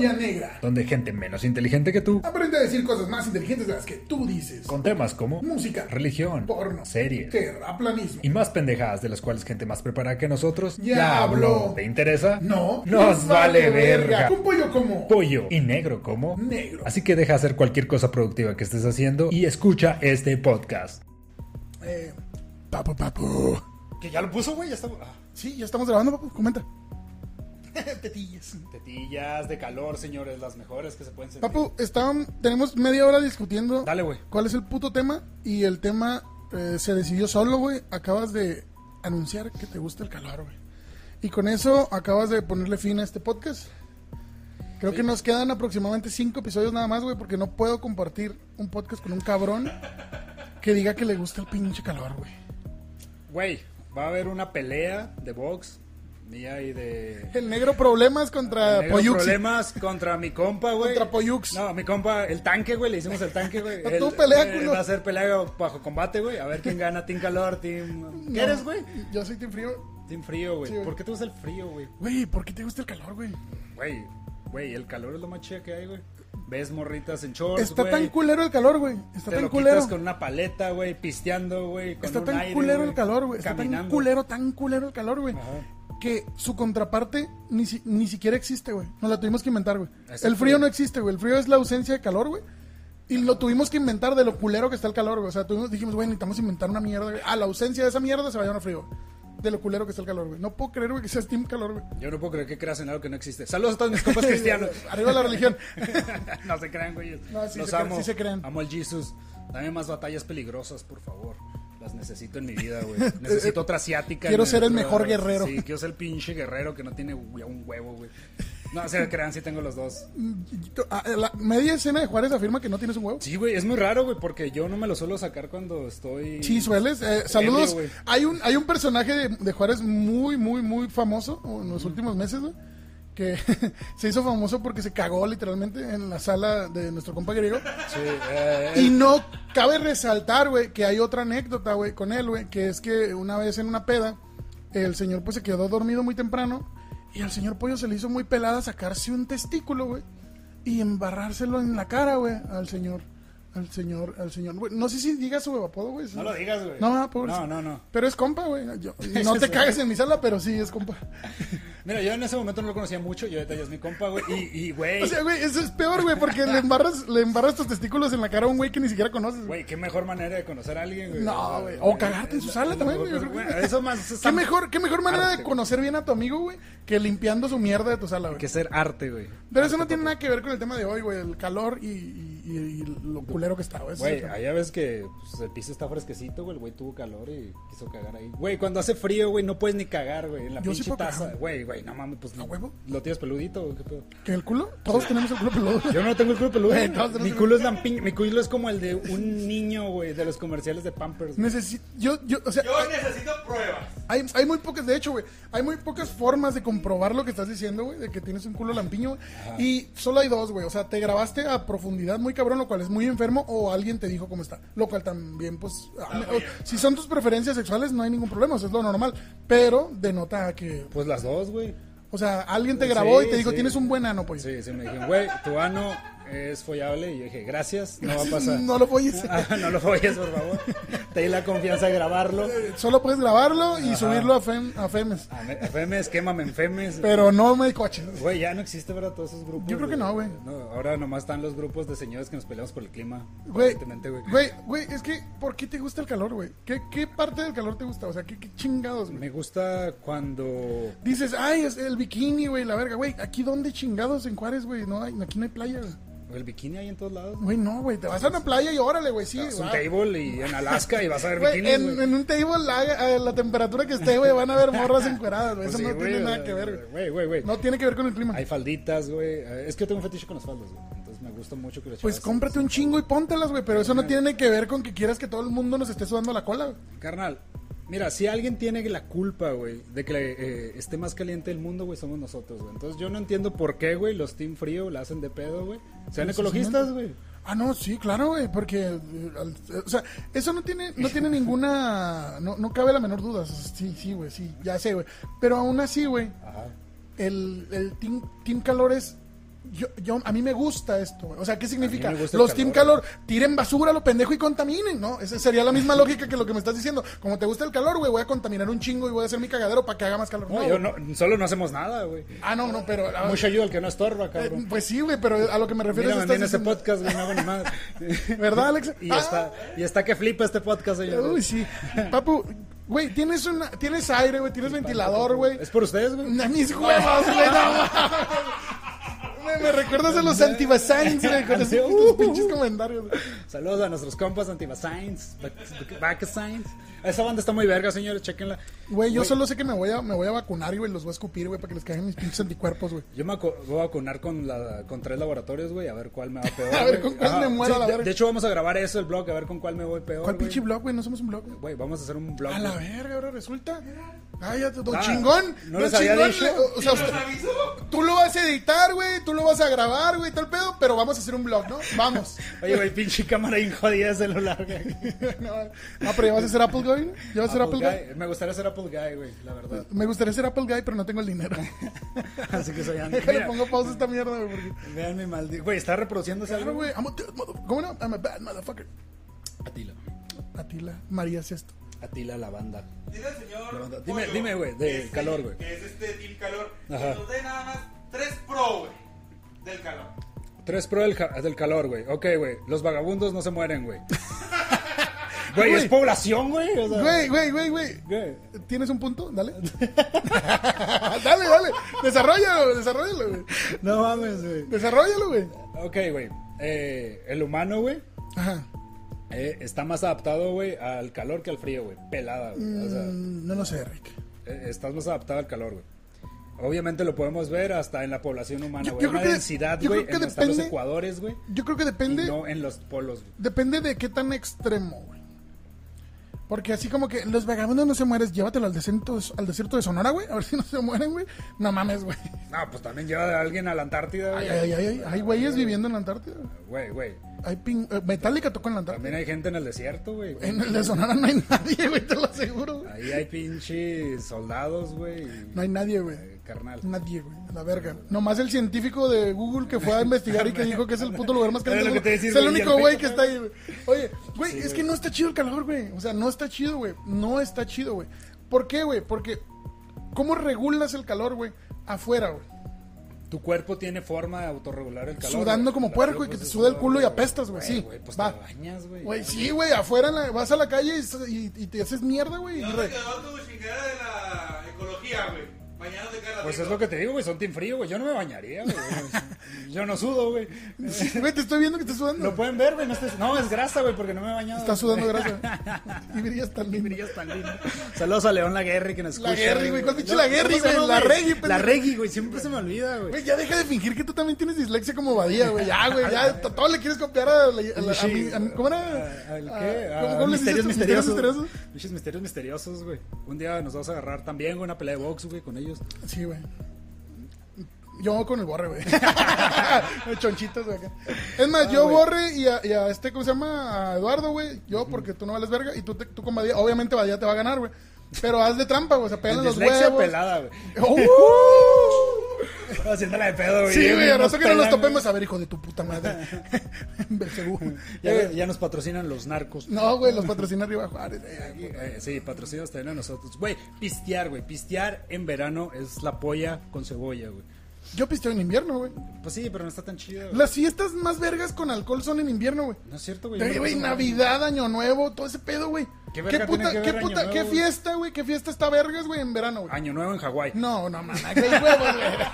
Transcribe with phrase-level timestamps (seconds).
[0.00, 0.58] Negra.
[0.62, 3.94] donde gente menos inteligente que tú, Aprende a decir cosas más inteligentes de las que
[3.96, 4.66] tú dices.
[4.66, 8.20] con temas como Música, religión, porno, series terraplanismo.
[8.22, 11.72] y más pendejadas de las cuales gente más preparada que nosotros Ya habló.
[11.76, 12.38] ¿Te interesa?
[12.42, 12.82] No.
[12.86, 14.28] Nos vale verga.
[14.30, 16.82] Un pollo como Pollo y negro como negro.
[16.86, 21.02] Así que deja hacer cualquier cosa productiva que estés haciendo y escucha este podcast.
[21.84, 22.12] Eh,
[22.70, 23.58] papu, papu.
[24.00, 24.88] Que ya lo puso, güey, ya está.
[25.32, 26.28] Sí, ya estamos grabando, papu.
[26.30, 26.64] Comenta.
[28.02, 28.56] Tetillas.
[28.72, 31.48] Tetillas de calor, señores, las mejores que se pueden sentir.
[31.48, 34.18] Papu, estaban, tenemos media hora discutiendo Dale, güey.
[34.30, 37.82] cuál es el puto tema y el tema eh, se decidió solo, güey.
[37.90, 38.64] Acabas de
[39.02, 40.56] anunciar que te gusta el calor, güey.
[41.22, 43.68] Y con eso acabas de ponerle fin a este podcast.
[44.80, 48.70] Creo que nos quedan aproximadamente cinco episodios nada más, güey, porque no puedo compartir un
[48.70, 49.70] podcast con un cabrón
[50.62, 52.30] que diga que le gusta el pinche calor, güey.
[53.30, 53.60] Güey,
[53.96, 55.80] va a haber una pelea de box
[56.30, 57.28] mía y de.
[57.34, 59.24] El negro problemas contra Negro Poyuxi.
[59.24, 60.94] problemas contra mi compa, güey.
[60.94, 61.54] Contra Poyux.
[61.54, 63.82] No, mi compa, el tanque, güey, le hicimos el tanque, güey.
[63.98, 64.72] Tú pelea, eh, culo.
[64.72, 66.38] Va a ser pelea bajo combate, güey.
[66.38, 68.24] A ver quién gana, Team Calor, Team...
[68.26, 68.78] ¿Qué No, eres, güey?
[69.12, 69.70] Yo soy team frío.
[70.08, 70.72] Team Frío, güey.
[70.72, 70.78] Sí.
[70.82, 71.86] ¿Por qué te gusta el frío, güey?
[72.00, 73.30] Güey, ¿por qué te gusta el calor, güey?
[73.76, 74.04] Güey,
[74.50, 76.00] güey, el calor es lo más chido que hay, güey.
[76.48, 77.92] Ves morritas en shorts, Está güey.
[77.92, 78.96] tan culero el calor, güey.
[79.14, 79.76] Está Te tan lo culero.
[79.76, 81.96] quitas con una paleta, güey, pisteando, güey.
[82.02, 83.38] Está un tan aire, culero güey, el calor, güey.
[83.38, 85.34] Está tan culero, tan culero el calor, güey.
[86.00, 88.88] Que su contraparte ni, si- ni siquiera existe, güey.
[89.02, 89.90] Nos la tuvimos que inventar, güey.
[90.22, 91.14] El frío no existe, güey.
[91.14, 92.42] El frío es la ausencia de calor, güey.
[93.08, 95.28] Y lo tuvimos que inventar de lo culero que está el calor, güey.
[95.28, 97.22] O sea, tuvimos, dijimos, güey, necesitamos inventar una mierda, güey.
[97.26, 98.88] A la ausencia de esa mierda se va a llamar frío.
[99.42, 100.40] De lo culero que está el calor, güey.
[100.40, 101.84] No puedo creer, güey, que seas team calor, güey.
[102.00, 103.46] Yo no puedo creer que creas en algo que no existe.
[103.46, 104.70] Saludos a todos mis compas cristianos.
[104.90, 105.56] Arriba la religión.
[106.46, 107.20] no se crean, güey.
[107.32, 107.96] No, sí Los se crean, amo.
[107.96, 108.44] sí se crean.
[108.44, 109.14] Amo al Jesus.
[109.52, 111.34] Dame más batallas peligrosas, por favor.
[111.80, 113.00] Las necesito en mi vida, güey.
[113.20, 114.28] Necesito otra asiática.
[114.28, 115.46] Quiero ser el mejor guerrero.
[115.46, 118.10] Sí, quiero ser el pinche guerrero que no tiene un huevo, güey.
[118.72, 120.04] No, se crean, sí tengo los dos.
[120.90, 123.18] Ah, La media escena de Juárez afirma que no tienes un huevo.
[123.20, 126.42] Sí, güey, es muy raro, güey, porque yo no me lo suelo sacar cuando estoy...
[126.42, 127.02] Sí, sueles.
[127.02, 127.76] Eh, saludos.
[128.06, 132.14] hay un hay un personaje de, de Juárez muy, muy, muy famoso en los últimos
[132.14, 132.52] meses, güey,
[133.14, 133.36] que
[133.96, 137.58] se hizo famoso porque se cagó literalmente en la sala de nuestro compa griego.
[137.88, 138.00] Sí,
[138.30, 139.22] eh, Y no
[139.54, 143.36] cabe resaltar, güey, que hay otra anécdota, güey, con él, güey, que es que una
[143.36, 144.16] vez en una peda,
[144.72, 146.72] el señor pues se quedó dormido muy temprano
[147.12, 150.02] y al señor Pollo se le hizo muy pelada sacarse un testículo, güey,
[150.64, 153.02] y embarrárselo en la cara, güey, al señor,
[153.54, 154.54] al señor, al señor.
[154.54, 156.06] güey, no sé si diga su apodo, güey.
[156.14, 156.80] No lo digas, güey.
[156.80, 157.32] No, no, pobre.
[157.32, 157.80] No, no, no.
[157.90, 158.64] Pero es compa, güey.
[158.78, 158.94] Yo-
[159.24, 160.96] No te cagues en mi sala, pero sí es compa.
[161.84, 164.08] Mira, yo en ese momento no lo conocía mucho, yo ahorita ya es mi compa,
[164.08, 164.22] güey.
[164.28, 167.54] Y, y, güey, O sea, güey, eso es peor, güey, porque le embarras, le embarras
[167.56, 169.64] tus testículos en la cara a un güey que ni siquiera conoces, güey.
[169.64, 171.22] qué mejor manera de conocer a alguien, güey.
[171.22, 171.76] No, güey.
[171.80, 173.12] O cagarte en su sala también, güey.
[173.30, 174.10] Bueno, eso más...
[174.10, 177.00] eso ¿Qué mejor, qué mejor manera arte, de conocer bien a tu amigo, güey, que
[177.00, 178.38] limpiando su mierda de tu sala, güey?
[178.38, 179.28] que ser arte, güey.
[179.52, 181.78] Pero eso no tiene nada que ver con el tema de hoy, güey, el calor
[181.82, 181.86] y,
[182.58, 183.96] y- lo culero que está, güey.
[183.96, 186.56] Güey, allá ves que pues, el piso está fresquecito, güey.
[186.56, 188.30] El güey tuvo calor y quiso cagar ahí.
[188.38, 190.46] Güey, cuando hace frío, güey, no puedes ni cagar, güey.
[190.46, 191.18] En la Yo sí pinche puedo taza.
[191.24, 191.36] cagar.
[191.38, 192.38] Güey, güey, no mames, pues.
[192.38, 192.72] ¿A huevo?
[192.88, 194.04] ¿Lo tienes peludito o qué pedo?
[194.24, 194.70] ¿Que el culo?
[194.82, 195.82] Todos tenemos el culo peludo.
[195.92, 196.72] Yo no tengo el culo peludo.
[196.74, 198.02] Güey, todos mi culo es lampiño.
[198.02, 201.36] Mi culo es como el de un niño, güey, de los comerciales de Pampers.
[201.36, 201.44] güey.
[201.44, 203.78] Necesito, yo, yo, o sea, Yo necesito pruebas.
[204.08, 207.30] hay, hay muy pocas, de hecho, güey, hay muy pocas formas de comprobar lo que
[207.30, 209.20] estás diciendo, güey, de que tienes un culo lampiño, güey.
[209.62, 212.80] Y solo hay dos, güey, o sea, te grabaste a profundidad muy cabrón, lo cual
[212.80, 216.64] es muy enfermo, o alguien te dijo cómo está, lo cual también, pues, a- o-
[216.64, 219.14] si son tus preferencias sexuales, no hay ningún problema, eso es lo normal,
[219.46, 221.74] pero denota que, Pues las dos, güey.
[222.10, 223.56] o sea, alguien te grabó Sí, y te dijo, sí.
[223.56, 224.42] tienes un buen ano, pues.
[224.42, 225.92] Sí, sí, me dijeron, güey, tu ano
[226.32, 227.12] es follable.
[227.14, 228.60] Y yo dije, gracias, no va a pasar.
[228.60, 229.24] No lo folles.
[229.30, 230.58] Ah, no lo folles, por favor.
[231.14, 232.48] Te di la confianza de grabarlo.
[232.76, 236.54] Solo puedes grabarlo y subirlo a, Fem, a Femes, A me- a Femes, quémame en
[236.54, 236.98] Femes.
[237.00, 238.20] pero no me coches.
[238.20, 239.12] Güey, ya no existe, ¿verdad?
[239.12, 239.68] Todos esos grupos.
[239.68, 240.28] Yo creo que no, güey.
[240.72, 243.26] ahora nomás están los grupos de señores que nos peleamos por el clima.
[243.46, 243.74] Güey.
[244.30, 246.50] güey, güey, es que, ¿por qué te gusta el calor, güey?
[246.64, 248.06] ¿Qué, ¿Qué parte del calor te gusta?
[248.06, 249.20] O sea, ¿qué, qué chingados, güey?
[249.20, 250.92] Me gusta cuando.
[251.02, 253.14] Dices, ay, es el bikini, güey, la verga, güey.
[253.20, 254.86] ¿Aquí dónde chingados en Juárez, güey?
[254.86, 255.92] No hay, aquí no hay playa, güey.
[256.34, 257.36] El bikini hay en todos lados.
[257.40, 259.40] Güey, no, güey, te vas a una playa y órale, güey, sí.
[259.40, 259.72] Es un va.
[259.72, 261.74] table y en Alaska y vas a ver Güey, bikinis.
[261.74, 262.04] en, güey.
[262.04, 265.56] en un table, la, a la temperatura que esté, güey, van a ver morras encueradas,
[265.56, 265.68] güey.
[265.68, 267.10] Pues Eso sí, no güey, tiene nada que ver, güey.
[267.10, 267.44] Güey, güey.
[267.44, 268.34] No tiene que ver con el clima.
[268.36, 269.40] Hay falditas, güey.
[269.66, 270.82] Es que yo tengo un fetiche con las faldas, güey.
[270.96, 273.94] Entonces me gusta mucho que las Pues cómprate un chingo y póntelas, güey, pero eso
[273.94, 276.44] no tiene que ver con que quieras que todo el mundo nos esté sudando la
[276.44, 276.76] cola, güey.
[277.00, 277.40] Carnal,
[277.90, 281.84] mira, si alguien tiene la culpa, güey, de que eh, esté más caliente el mundo,
[281.84, 282.72] güey, somos nosotros, güey.
[282.72, 285.80] Entonces yo no entiendo por qué, güey, los Team Frío la hacen de pedo, güey.
[286.12, 287.12] Sean ecologistas, güey.
[287.44, 289.00] Ah, no, sí, claro, güey, porque, eh,
[289.70, 293.44] eh, o sea, eso no tiene, no tiene ninguna, no, no cabe la menor duda,
[293.46, 295.06] sí, sí, güey, sí, ya sé, güey,
[295.40, 296.30] pero aún así, güey,
[297.16, 299.16] el, el team, team Calor es
[299.72, 301.38] yo, yo, a mí me gusta esto, güey.
[301.40, 302.10] O sea, ¿qué significa?
[302.32, 305.20] Los Team calor, Calor tiren basura a lo pendejo y contaminen, ¿no?
[305.20, 307.04] Esa sería la misma lógica que lo que me estás diciendo.
[307.20, 309.38] Como te gusta el calor, güey, voy a contaminar un chingo y voy a hacer
[309.38, 310.50] mi cagadero para que haga más calor.
[310.50, 312.24] No, No, yo no, solo no hacemos nada, güey.
[312.42, 313.16] Ah, no, no, pero...
[313.16, 314.66] a- Mucha ayuda al que no estorba, eh, cabrón.
[314.68, 316.38] pues sí, güey, pero a lo que me refiero Mírame es...
[316.40, 317.62] en este podcast, güey, no hago ni más.
[318.38, 318.92] ¿Verdad, Alex?
[319.00, 319.18] Y Ah.
[319.18, 321.20] está, y está que flipa este podcast, señor.
[321.26, 321.66] Uy, sí.
[322.10, 322.44] Papu,
[322.88, 325.58] güey, tienes, una, tienes aire, güey, tienes ventilador, güey.
[325.60, 326.28] Es por ustedes, güey.
[326.48, 328.10] Mis huevos, güey, no
[329.50, 329.62] mames.
[329.62, 333.06] Me, recuerdas a los antivasains, güey, con esos pinches comentarios.
[333.46, 334.48] Saludos a nuestros compas
[336.00, 336.68] Back Science.
[337.02, 338.58] Esa banda está muy verga, señores, chequenla.
[338.90, 341.10] Güey, yo solo sé que me voy a, me voy a vacunar, güey, los voy
[341.10, 343.04] a escupir, güey, para que les caigan mis pinches anticuerpos, güey.
[343.16, 346.40] Yo me voy a vacunar con, la, con tres laboratorios, güey, a ver cuál me
[346.40, 346.74] va peor.
[346.80, 348.04] A ver con cuál me muero, la de, verga.
[348.04, 350.22] de hecho, vamos a grabar eso, el blog, a ver con cuál me voy peor.
[350.24, 350.46] ¿Cuál güey.
[350.46, 350.94] pinche blog, güey?
[350.94, 351.56] No somos un blog, güey.
[351.58, 352.52] Güey, vamos a hacer un blog.
[352.52, 353.80] A la verga, ahora resulta.
[354.42, 355.54] Ay, ya, don Ah, chingón.
[355.66, 356.44] ¿no don les había chingón, dicho?
[356.44, 357.12] le- O sea, usted-
[357.90, 360.96] tú lo vas a editar, güey, tú lo vas a grabar, güey, tal pedo, pero
[360.96, 361.78] vamos a hacer un blog, ¿no?
[361.96, 362.36] Vamos.
[362.62, 364.96] Oye, güey, pinche cámara bien jodida de celular, güey.
[365.40, 365.52] no,
[366.00, 367.12] no, pero ya vas a ser Apple Guy.
[367.34, 368.06] ¿Ya vas a ser Apple, Guy?
[368.06, 368.14] Guy.
[368.16, 369.86] Me gustaría ser Apple Guy, güey, la verdad.
[369.90, 371.56] Me gustaría ser Apple Guy, pero no tengo el dinero.
[372.50, 374.90] Así que soy Déjale, Mira, pongo pausa a esta mierda, güey, porque...
[374.94, 375.64] Vean mi maldito.
[375.64, 377.96] Güey, está reproduciéndose Claro, algo, güey, I'm a mother- ¿Cómo no?
[378.00, 378.86] I'm a bad motherfucker.
[379.66, 379.92] Atila.
[380.56, 381.74] Atila, María Sexto.
[382.02, 382.84] Atila la banda.
[383.10, 383.72] Dile al señor.
[383.74, 384.00] La banda.
[384.00, 385.58] Dime- Pollo, dime, güey, de es calor, el- güey.
[385.58, 386.70] Que es este Team Calor.
[386.90, 387.12] Ajá.
[387.12, 387.78] Que nos dé nada más
[388.10, 388.90] 3 Pro, güey.
[389.64, 390.06] Del calor.
[390.64, 392.04] 3 Pro del, del calor, güey.
[392.08, 392.56] Ok, güey.
[392.68, 394.00] Los vagabundos no se mueren, güey.
[395.56, 396.78] Güey, es población, güey.
[396.78, 398.00] O sea, Güey, güey, güey, güey.
[398.02, 398.36] güey.
[398.68, 399.32] ¿Tienes un punto?
[399.32, 399.52] Dale.
[401.24, 401.70] dale, dale.
[402.04, 403.42] Desarrollalo, desarrollalo, güey.
[403.82, 404.62] No mames, güey.
[404.68, 405.42] Desarrollalo, güey.
[405.82, 406.28] Ok, güey.
[406.60, 408.00] Eh, el humano, güey,
[408.36, 408.64] Ajá.
[409.30, 411.96] Eh, está más adaptado, güey, al calor que al frío, güey.
[412.10, 412.86] Pelada, güey.
[412.86, 414.08] O sea, Mm, no lo sé, Rick.
[414.46, 415.84] eh, estás más adaptado al calor, güey.
[416.62, 419.06] Obviamente lo podemos ver hasta en la población humana, güey.
[419.06, 421.34] Una creo que- densidad, güey, en están los depende- ecuadores, güey.
[421.54, 423.32] Yo creo que Y depende, no en los polos, güey.
[423.38, 425.19] depende de qué tan extremo, güey.
[426.50, 429.82] Porque así como que los vagabundos no se mueren, llévatelo al desierto, al desierto de
[429.82, 430.26] Sonora, güey.
[430.28, 431.24] A ver si no se mueren, güey.
[431.58, 432.18] No mames, güey.
[432.50, 434.48] No, pues también lleva a alguien a la Antártida, güey.
[434.48, 435.02] ay, ay, ay.
[435.06, 436.34] Hay güeyes viviendo en la Antártida.
[436.66, 437.14] Güey, güey.
[437.44, 437.86] Hay pin...
[437.90, 439.18] eh, Metallica tocó en la También Antártida.
[439.18, 440.36] hay gente en el desierto, güey.
[440.42, 442.80] En el de Sonora no hay nadie, güey, te lo aseguro.
[442.80, 442.92] güey.
[442.94, 445.24] Ahí hay pinches soldados, güey.
[445.54, 446.39] No hay nadie, güey.
[446.54, 446.80] Carnal.
[446.82, 447.96] Nadie, güey, a la verga.
[448.10, 451.12] Nomás el científico de Google que fue a investigar y que dijo que es el
[451.12, 451.90] puto lugar más caliente.
[451.90, 452.10] del mundo.
[452.28, 453.50] Es el único güey que está ahí, güey.
[453.86, 454.76] Oye, güey, Sí, es güey.
[454.76, 455.92] que no está chido el calor, güey.
[455.92, 456.94] O sea, no está chido, güey.
[457.06, 458.08] No está chido, güey.
[458.48, 459.00] ¿Por qué, güey?
[459.00, 459.38] Porque,
[460.14, 461.52] ¿cómo regulas el calor, güey?
[461.86, 462.44] Afuera, güey.
[463.28, 465.30] Tu cuerpo tiene forma de autorregular el calor.
[465.30, 467.62] Sudando como puerco y que pues, te es suda el culo y apestas, güey.
[467.62, 468.32] Sí, Güey, pues va.
[468.32, 469.04] te bañas, güey.
[469.04, 470.94] Güey, sí, güey, afuera la- vas a la calle
[471.28, 472.56] y, y- y te haces mierda, güey.
[472.58, 475.44] y ¿Y re- quedó tu chingada de la ecología, güey?
[475.80, 477.24] Bañados de cara Pues es lo que te digo, güey.
[477.24, 477.88] Son team frío, güey.
[477.88, 478.76] Yo no me bañaría, güey.
[479.70, 480.46] Yo no sudo, güey.
[480.90, 482.22] Sí, güey, te estoy viendo que estás sudando.
[482.24, 482.86] Lo pueden ver, güey.
[482.86, 484.60] No, estés- no, es grasa, güey, porque no me he bañado.
[484.60, 485.40] Estás sudando grasa.
[486.14, 486.88] Y brillas tan lindo.
[486.88, 487.48] Brillas tan lindo.
[487.96, 489.54] Saludos a León Laguerri que nos La escucha.
[489.54, 490.88] Guerri, güey, ¿cuál pinche No, La Guerri, ¿cómo se güey?
[490.88, 491.62] La Reggi, La pendejo.
[491.62, 492.08] Reggi, güey.
[492.08, 493.10] Siempre se me olvida, güey.
[493.10, 495.66] Güey, ya deja de fingir que tú también tienes dislexia como Badía, güey.
[495.66, 496.40] Ya, güey, ya.
[496.40, 498.30] Todo le quieres copiar a, la- a, la- a mí.
[498.32, 499.24] a mí- ¿Cómo era?
[499.30, 500.16] ¿Al Ah, qué?
[500.18, 501.46] ¿Cómo, misterios misteriosos.
[501.90, 502.98] misterios misteriosos, güey.
[503.26, 505.69] Un día nos vamos a agarrar también, güey, una pelea de box, güey, con ellos.
[506.06, 506.38] Sí, güey.
[508.02, 508.82] Yo con el borre, güey.
[510.20, 510.78] Chonchitos, güey.
[511.36, 513.90] Es más, Ah, yo borre y a, y a este, ¿cómo se llama?
[513.92, 514.62] A Eduardo, güey.
[514.68, 515.76] Yo, porque tú no vales verga.
[515.76, 516.56] Y tú, te- tú con Badía.
[516.56, 517.70] Obviamente Badía te va a ganar, güey.
[518.22, 519.06] Pero hazle trampa, güey.
[519.06, 519.98] O sea, pégale los huevos.
[520.02, 520.50] pelada, güey.
[520.90, 522.19] ¡Uh!
[522.90, 523.74] Haciéndola de pedo, güey.
[523.74, 525.04] Sí, güey, a rato que no nos topemos.
[525.06, 526.16] A ver, hijo de tu puta madre.
[528.02, 529.68] Ya, Eh, ya nos patrocinan los narcos.
[529.68, 531.22] No, güey, los patrocina Arriba Juárez.
[531.24, 531.54] eh.
[531.58, 533.36] Eh, sí, patrocinos también a nosotros.
[533.38, 534.46] Güey, pistear, güey.
[534.46, 537.44] Pistear en verano es la polla con cebolla, güey.
[537.94, 538.92] Yo pisteo en invierno, güey.
[539.22, 540.24] Pues sí, pero no está tan chido.
[540.26, 540.36] güey.
[540.36, 542.76] Las fiestas más vergas con alcohol son en invierno, güey.
[542.88, 543.40] No es cierto, güey.
[543.40, 543.74] Güey, no güey.
[543.76, 545.86] Navidad, Año Nuevo, todo ese pedo, güey.
[546.12, 547.54] ¿Qué ¿Qué, verga puta, tiene que qué ver Año puta, Nuevo, qué güey?
[547.56, 548.12] fiesta, güey?
[548.12, 549.72] ¿Qué fiesta está vergas, güey, en verano, güey?
[549.74, 550.52] Año Nuevo en Hawái.
[550.54, 552.10] No, no mames, qué huevos, güey.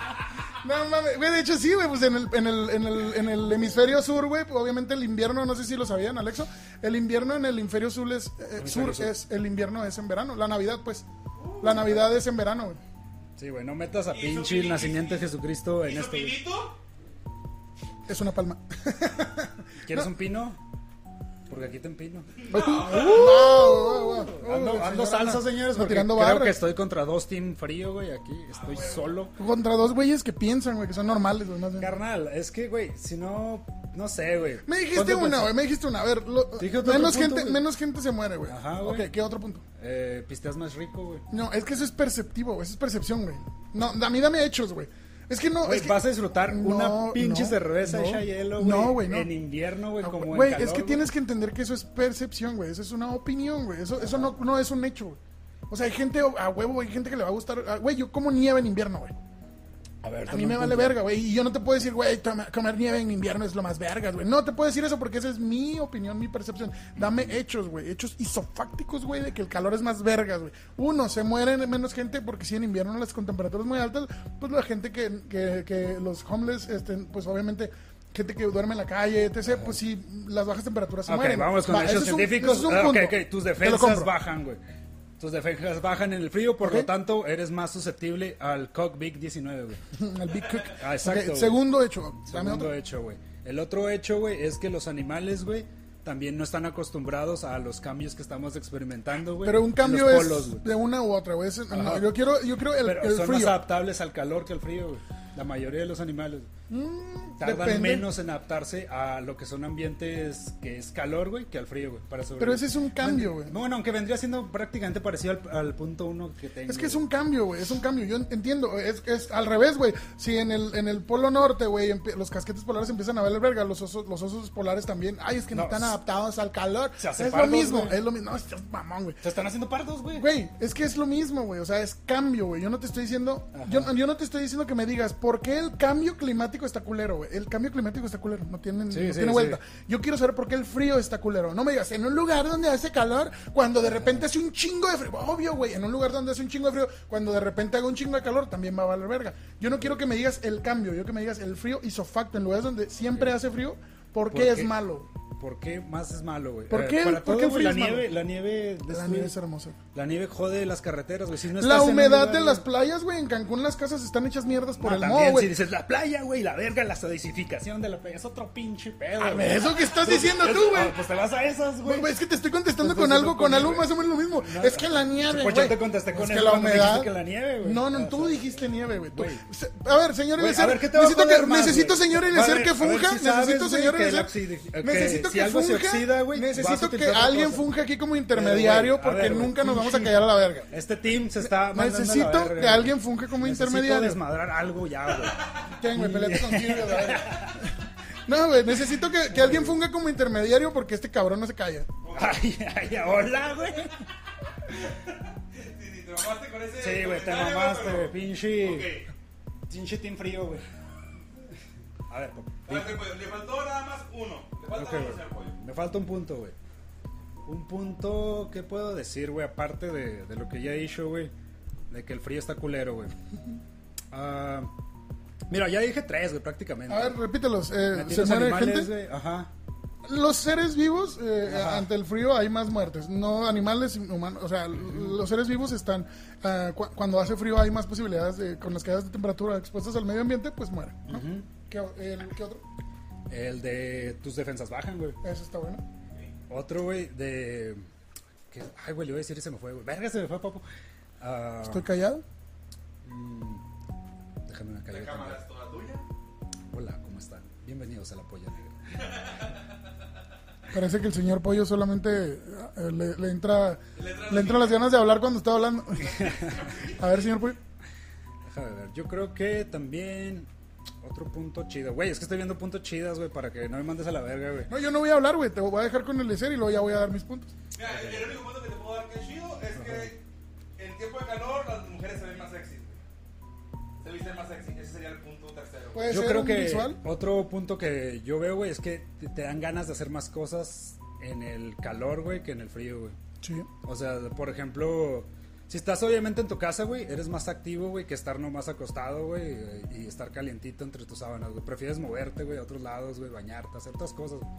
[0.65, 3.29] No mames, güey, de hecho sí, güey, pues en el, en el, en el, en
[3.29, 6.49] el hemisferio sur, güey, pues, obviamente el invierno, no sé si lo sabían, Alexo,
[6.83, 9.07] el invierno en el hemisferio sur es, eh, sur sur.
[9.07, 11.05] es, el invierno es en verano, la Navidad, pues,
[11.63, 12.77] la Navidad es en verano, güey.
[13.37, 16.11] Sí, güey, no metas a ¿Y pinche el nacimiento de Jesucristo en ¿Y su esto,
[16.11, 16.25] güey.
[16.25, 16.79] pinito?
[18.09, 18.59] Es una palma.
[19.87, 20.53] ¿Quieres un pino?
[21.57, 22.23] Porque aquí te empino.
[24.83, 28.39] Ando, salsa, señores, porque tirando creo que estoy contra dos team frío, güey, aquí.
[28.51, 29.31] Estoy solo.
[29.39, 31.59] Contra dos güeyes que piensan, güey, que son normales, güey.
[31.81, 34.59] Carnal, es que, güey, si no, no sé, güey.
[34.67, 36.03] Me dijiste una, güey, me dijiste una.
[36.03, 38.51] A ver, menos, gente, menos gente se muere, güey.
[38.51, 39.07] Ajá, güey.
[39.07, 39.59] Ok, ¿qué otro punto?
[39.81, 41.21] Eh, pisteas más rico, güey.
[41.33, 42.65] No, es que eso es perceptivo, güey.
[42.65, 43.37] Eso es percepción, güey.
[43.73, 44.89] No, a mí dame hechos, güey.
[45.29, 48.21] Es que no, es que- vas a disfrutar No, una pinche no, cerveza no.
[48.21, 48.69] hielo, güey.
[48.69, 49.17] No, güey, no.
[49.17, 52.71] En invierno, güey, como Güey, es que tienes que entender que eso es percepción, güey.
[52.71, 53.83] Eso es una opinión, güey.
[53.83, 55.19] Eso, eso no, no es un hecho, güey.
[55.69, 57.65] O sea, hay gente a huevo, hay gente que le va a gustar.
[57.67, 59.13] ah, Güey, yo como nieve en invierno, güey.
[60.07, 60.89] A ver, A mí me vale punto.
[60.89, 61.19] verga, güey.
[61.19, 62.21] Y yo no te puedo decir, güey,
[62.55, 64.25] comer nieve en invierno es lo más vergas, güey.
[64.27, 66.71] No te puedo decir eso porque esa es mi opinión, mi percepción.
[66.97, 67.91] Dame hechos, güey.
[67.91, 70.53] Hechos isofácticos, güey, de que el calor es más vergas, güey.
[70.77, 74.07] Uno, se muere menos gente porque si en invierno las con temperaturas muy altas,
[74.39, 77.71] pues la gente que, que, que los homeless, este, pues obviamente
[78.15, 81.39] gente que duerme en la calle, etc., pues sí, las bajas temperaturas se Ok, mueren.
[81.39, 82.59] vamos con Va, hechos ese es un- científicos.
[82.59, 84.57] es un Ah, tus defensas bajan, güey.
[85.21, 89.19] Tus defensas bajan en el frío, por lo tanto, eres más susceptible al Cock Big
[89.19, 89.77] 19, güey.
[90.23, 90.61] El Big Cook.
[90.85, 92.13] Ah, exacto, segundo hecho.
[92.31, 93.17] Segundo hecho, güey.
[93.45, 95.65] El otro hecho, güey, es que los animales, güey,
[96.03, 99.47] también no están acostumbrados a los cambios que estamos experimentando, güey.
[99.47, 100.63] Pero un cambio los es polos, güey.
[100.65, 101.51] de una u otra, güey.
[101.71, 104.61] No, yo quiero, yo quiero el, Pero el son más adaptables al calor que al
[104.61, 105.01] frío, güey.
[105.37, 106.41] La mayoría de los animales.
[106.69, 107.79] Tardan Mm, depende.
[107.79, 111.91] menos en adaptarse a lo que son ambientes que es calor, güey, que al frío,
[111.93, 112.03] güey.
[112.09, 112.41] Para sobrevivir.
[112.41, 113.51] Pero ese es un cambio, güey.
[113.51, 116.71] Bueno, aunque vendría siendo prácticamente parecido al, al punto uno que tengo.
[116.73, 118.05] Es que es un cambio, güey, es un cambio.
[118.05, 119.93] Yo entiendo, es, es al revés, güey.
[120.17, 123.63] Si en el, en el polo norte, güey, los casquetes polares empiezan a valer verga,
[123.63, 125.19] los osos, los osos polares también.
[125.21, 126.91] Ay, es que no, No, están adaptados al calor.
[126.97, 128.31] se hace es pardos, lo mismo, es lo mismo.
[128.33, 129.17] No, es mamón, güey.
[129.23, 130.19] Se están haciendo pardos, güey.
[130.19, 131.61] Güey, es que es lo mismo, güey.
[131.61, 132.63] O sea, es cambio, güey.
[132.63, 133.49] Yo no te estoy diciendo.
[133.71, 136.83] Yo, yo no te estoy diciendo que me digas por qué el cambio climático está
[136.83, 137.31] culero, güey.
[137.33, 138.45] El cambio climático está culero.
[138.49, 139.33] No tiene, Sí, no sí, tiene sí.
[139.33, 139.59] vuelta.
[139.89, 141.53] Yo quiero saber por qué el frío está culero.
[141.53, 144.89] No me digas, en un lugar donde hace calor, cuando de repente hace un chingo
[144.89, 145.11] de frío.
[145.15, 145.73] Obvio, güey.
[145.75, 148.15] En un lugar donde hace un chingo de frío, cuando de repente haga un chingo
[148.15, 149.35] de calor, también va a valer verga.
[149.59, 150.95] Yo no quiero que me digas el cambio.
[150.95, 152.39] Yo que me digas el frío isofacto.
[152.39, 153.75] En lugares donde siempre hace frío,
[154.13, 154.63] ¿por qué ¿Por es qué?
[154.65, 155.11] malo?
[155.41, 156.67] ¿Por qué más es malo, güey?
[156.69, 157.03] ¿Por Eh, qué?
[157.05, 159.71] Para ¿Por todo, qué frío la nieve, la nieve, La destruye- nieve es hermosa.
[159.95, 161.39] la nieve jode las carreteras, güey.
[161.39, 163.19] Si no La estás en un humedad lugar, de las playas, güey.
[163.19, 165.45] En Cancún las casas están hechas mierdas por Ah, el también, moho, güey.
[165.45, 168.93] si dices la playa, güey, la verga, la sodificación de la playa, es otro pinche
[168.93, 169.21] pedo.
[169.23, 169.49] A güey.
[169.49, 170.93] ver, eso que estás diciendo tú, Ah, güey.
[170.95, 172.01] Pues te vas a esas, güey.
[172.01, 174.13] Güey, es que te estoy contestando Te con algo, con con algo más o menos
[174.13, 174.43] lo mismo.
[174.55, 175.67] No, es que la nieve, pues güey.
[175.67, 177.03] yo te contesté con es que la humedad.
[177.03, 177.75] que la nieve, güey.
[177.75, 179.13] No, no, tú dijiste nieve, güey.
[179.85, 182.63] A ver, señor Güey, Eliezer, a ver, ¿qué te va a necesito, necesito señor ver,
[182.63, 183.19] que funja.
[183.19, 184.27] si necesito señor que Eliezer.
[185.27, 185.89] Necesito si que algo se funja.
[185.89, 189.33] oxida, güey, vas a necesito que utilizar otra alguien funja aquí como intermediario porque ver,
[189.37, 190.63] nunca nos vamos a callar a la verga.
[190.73, 194.03] Este team se está mandando a la Necesito verga, que alguien funja como Necesito intermediario.
[194.03, 195.29] desmadrar algo ya, güey.
[195.81, 196.13] ¿Quién, güey?
[196.13, 196.75] Peleate contigo.
[198.29, 201.85] No, güey, necesito que, que alguien funga como intermediario porque este cabrón no se calla.
[202.19, 203.73] Ay, ay, hola, güey.
[205.53, 206.83] Si, si te mamaste con ese.
[206.83, 209.07] Sí, güey, te mamaste, güey, pinche.
[209.71, 210.59] Pinche team frío, güey.
[212.11, 212.31] A ver.
[212.63, 214.37] Espérate, pues, le faltó nada más uno.
[214.63, 215.13] Le falta Ok, uno, güey.
[215.13, 215.51] señor Pollo.
[215.67, 216.53] Me falta un punto, güey.
[217.49, 219.47] Un punto, ¿qué puedo decir, güey?
[219.47, 221.31] Aparte de, de lo que ya he dicho, güey.
[221.93, 223.09] De que el frío está culero, güey.
[224.13, 224.63] Ah,
[225.51, 226.95] mira, ya dije tres, güey, prácticamente.
[226.95, 227.71] A ver, repítelos.
[227.71, 228.93] Eh, ¿Se los muere animales, gente?
[228.93, 229.07] güey.
[229.13, 229.51] Ajá.
[230.11, 231.77] Los seres vivos, eh, Ajá.
[231.79, 236.07] ante el frío hay más muertes, no animales humanos, o sea, los seres vivos están,
[236.77, 240.05] cu- cuando hace frío hay más posibilidades de, con las caídas de temperatura expuestas al
[240.05, 240.95] medio ambiente, pues mueren.
[241.09, 241.21] ¿no?
[241.71, 242.61] ¿Qué, o- el- qué otro?
[243.31, 245.13] El de tus defensas bajan, güey.
[245.25, 245.77] Eso está bueno.
[246.51, 247.75] Otro, güey, de.
[248.53, 249.85] que- Ay, güey, le iba a decir y se me fue, güey.
[249.85, 250.63] Verga, se me fue, papo.
[251.21, 252.23] Ah, ¿Estoy callado?
[254.49, 255.41] Déjame una La cámara también.
[255.41, 255.95] es toda tuya.
[256.77, 257.43] Hola, ¿cómo están?
[257.67, 258.73] Bienvenidos a la polla negra.
[260.73, 264.71] Parece que el señor Pollo solamente eh, le, le entra Le entra le entran las
[264.71, 265.85] ganas de hablar cuando está hablando.
[267.01, 267.55] A ver, señor Pollo.
[268.47, 268.93] Déjame ver.
[268.95, 270.47] Yo creo que también.
[271.11, 271.93] Otro punto chido.
[271.95, 274.21] Güey, es que estoy viendo puntos chidas, güey, para que no me mandes a la
[274.21, 274.65] verga, güey.
[274.71, 276.57] No, yo no voy a hablar, güey, te voy a dejar con el Ecer y
[276.57, 277.55] luego ya voy a dar mis puntos.
[277.77, 280.97] Mira, el, el único punto que te puedo dar que es chido es que en
[280.99, 282.77] tiempo de calor las mujeres se ven más sexy.
[284.05, 284.73] Se visten más sexy.
[284.79, 285.91] Ese sería el punto tercero.
[285.93, 286.97] Puede Yo ser creo un que visual.
[287.05, 290.29] otro punto que yo veo, güey, es que te, te dan ganas de hacer más
[290.29, 293.13] cosas en el calor, güey, que en el frío, güey.
[293.41, 293.55] Sí.
[293.85, 295.25] O sea, por ejemplo,
[295.69, 299.27] si estás obviamente en tu casa, güey, eres más activo, güey, que estar nomás acostado,
[299.27, 299.57] güey,
[299.93, 301.65] y estar calientito entre tus sábanas, güey.
[301.65, 304.39] Prefieres moverte, güey, a otros lados, güey, bañarte, hacer otras cosas.
[304.41, 304.51] güey.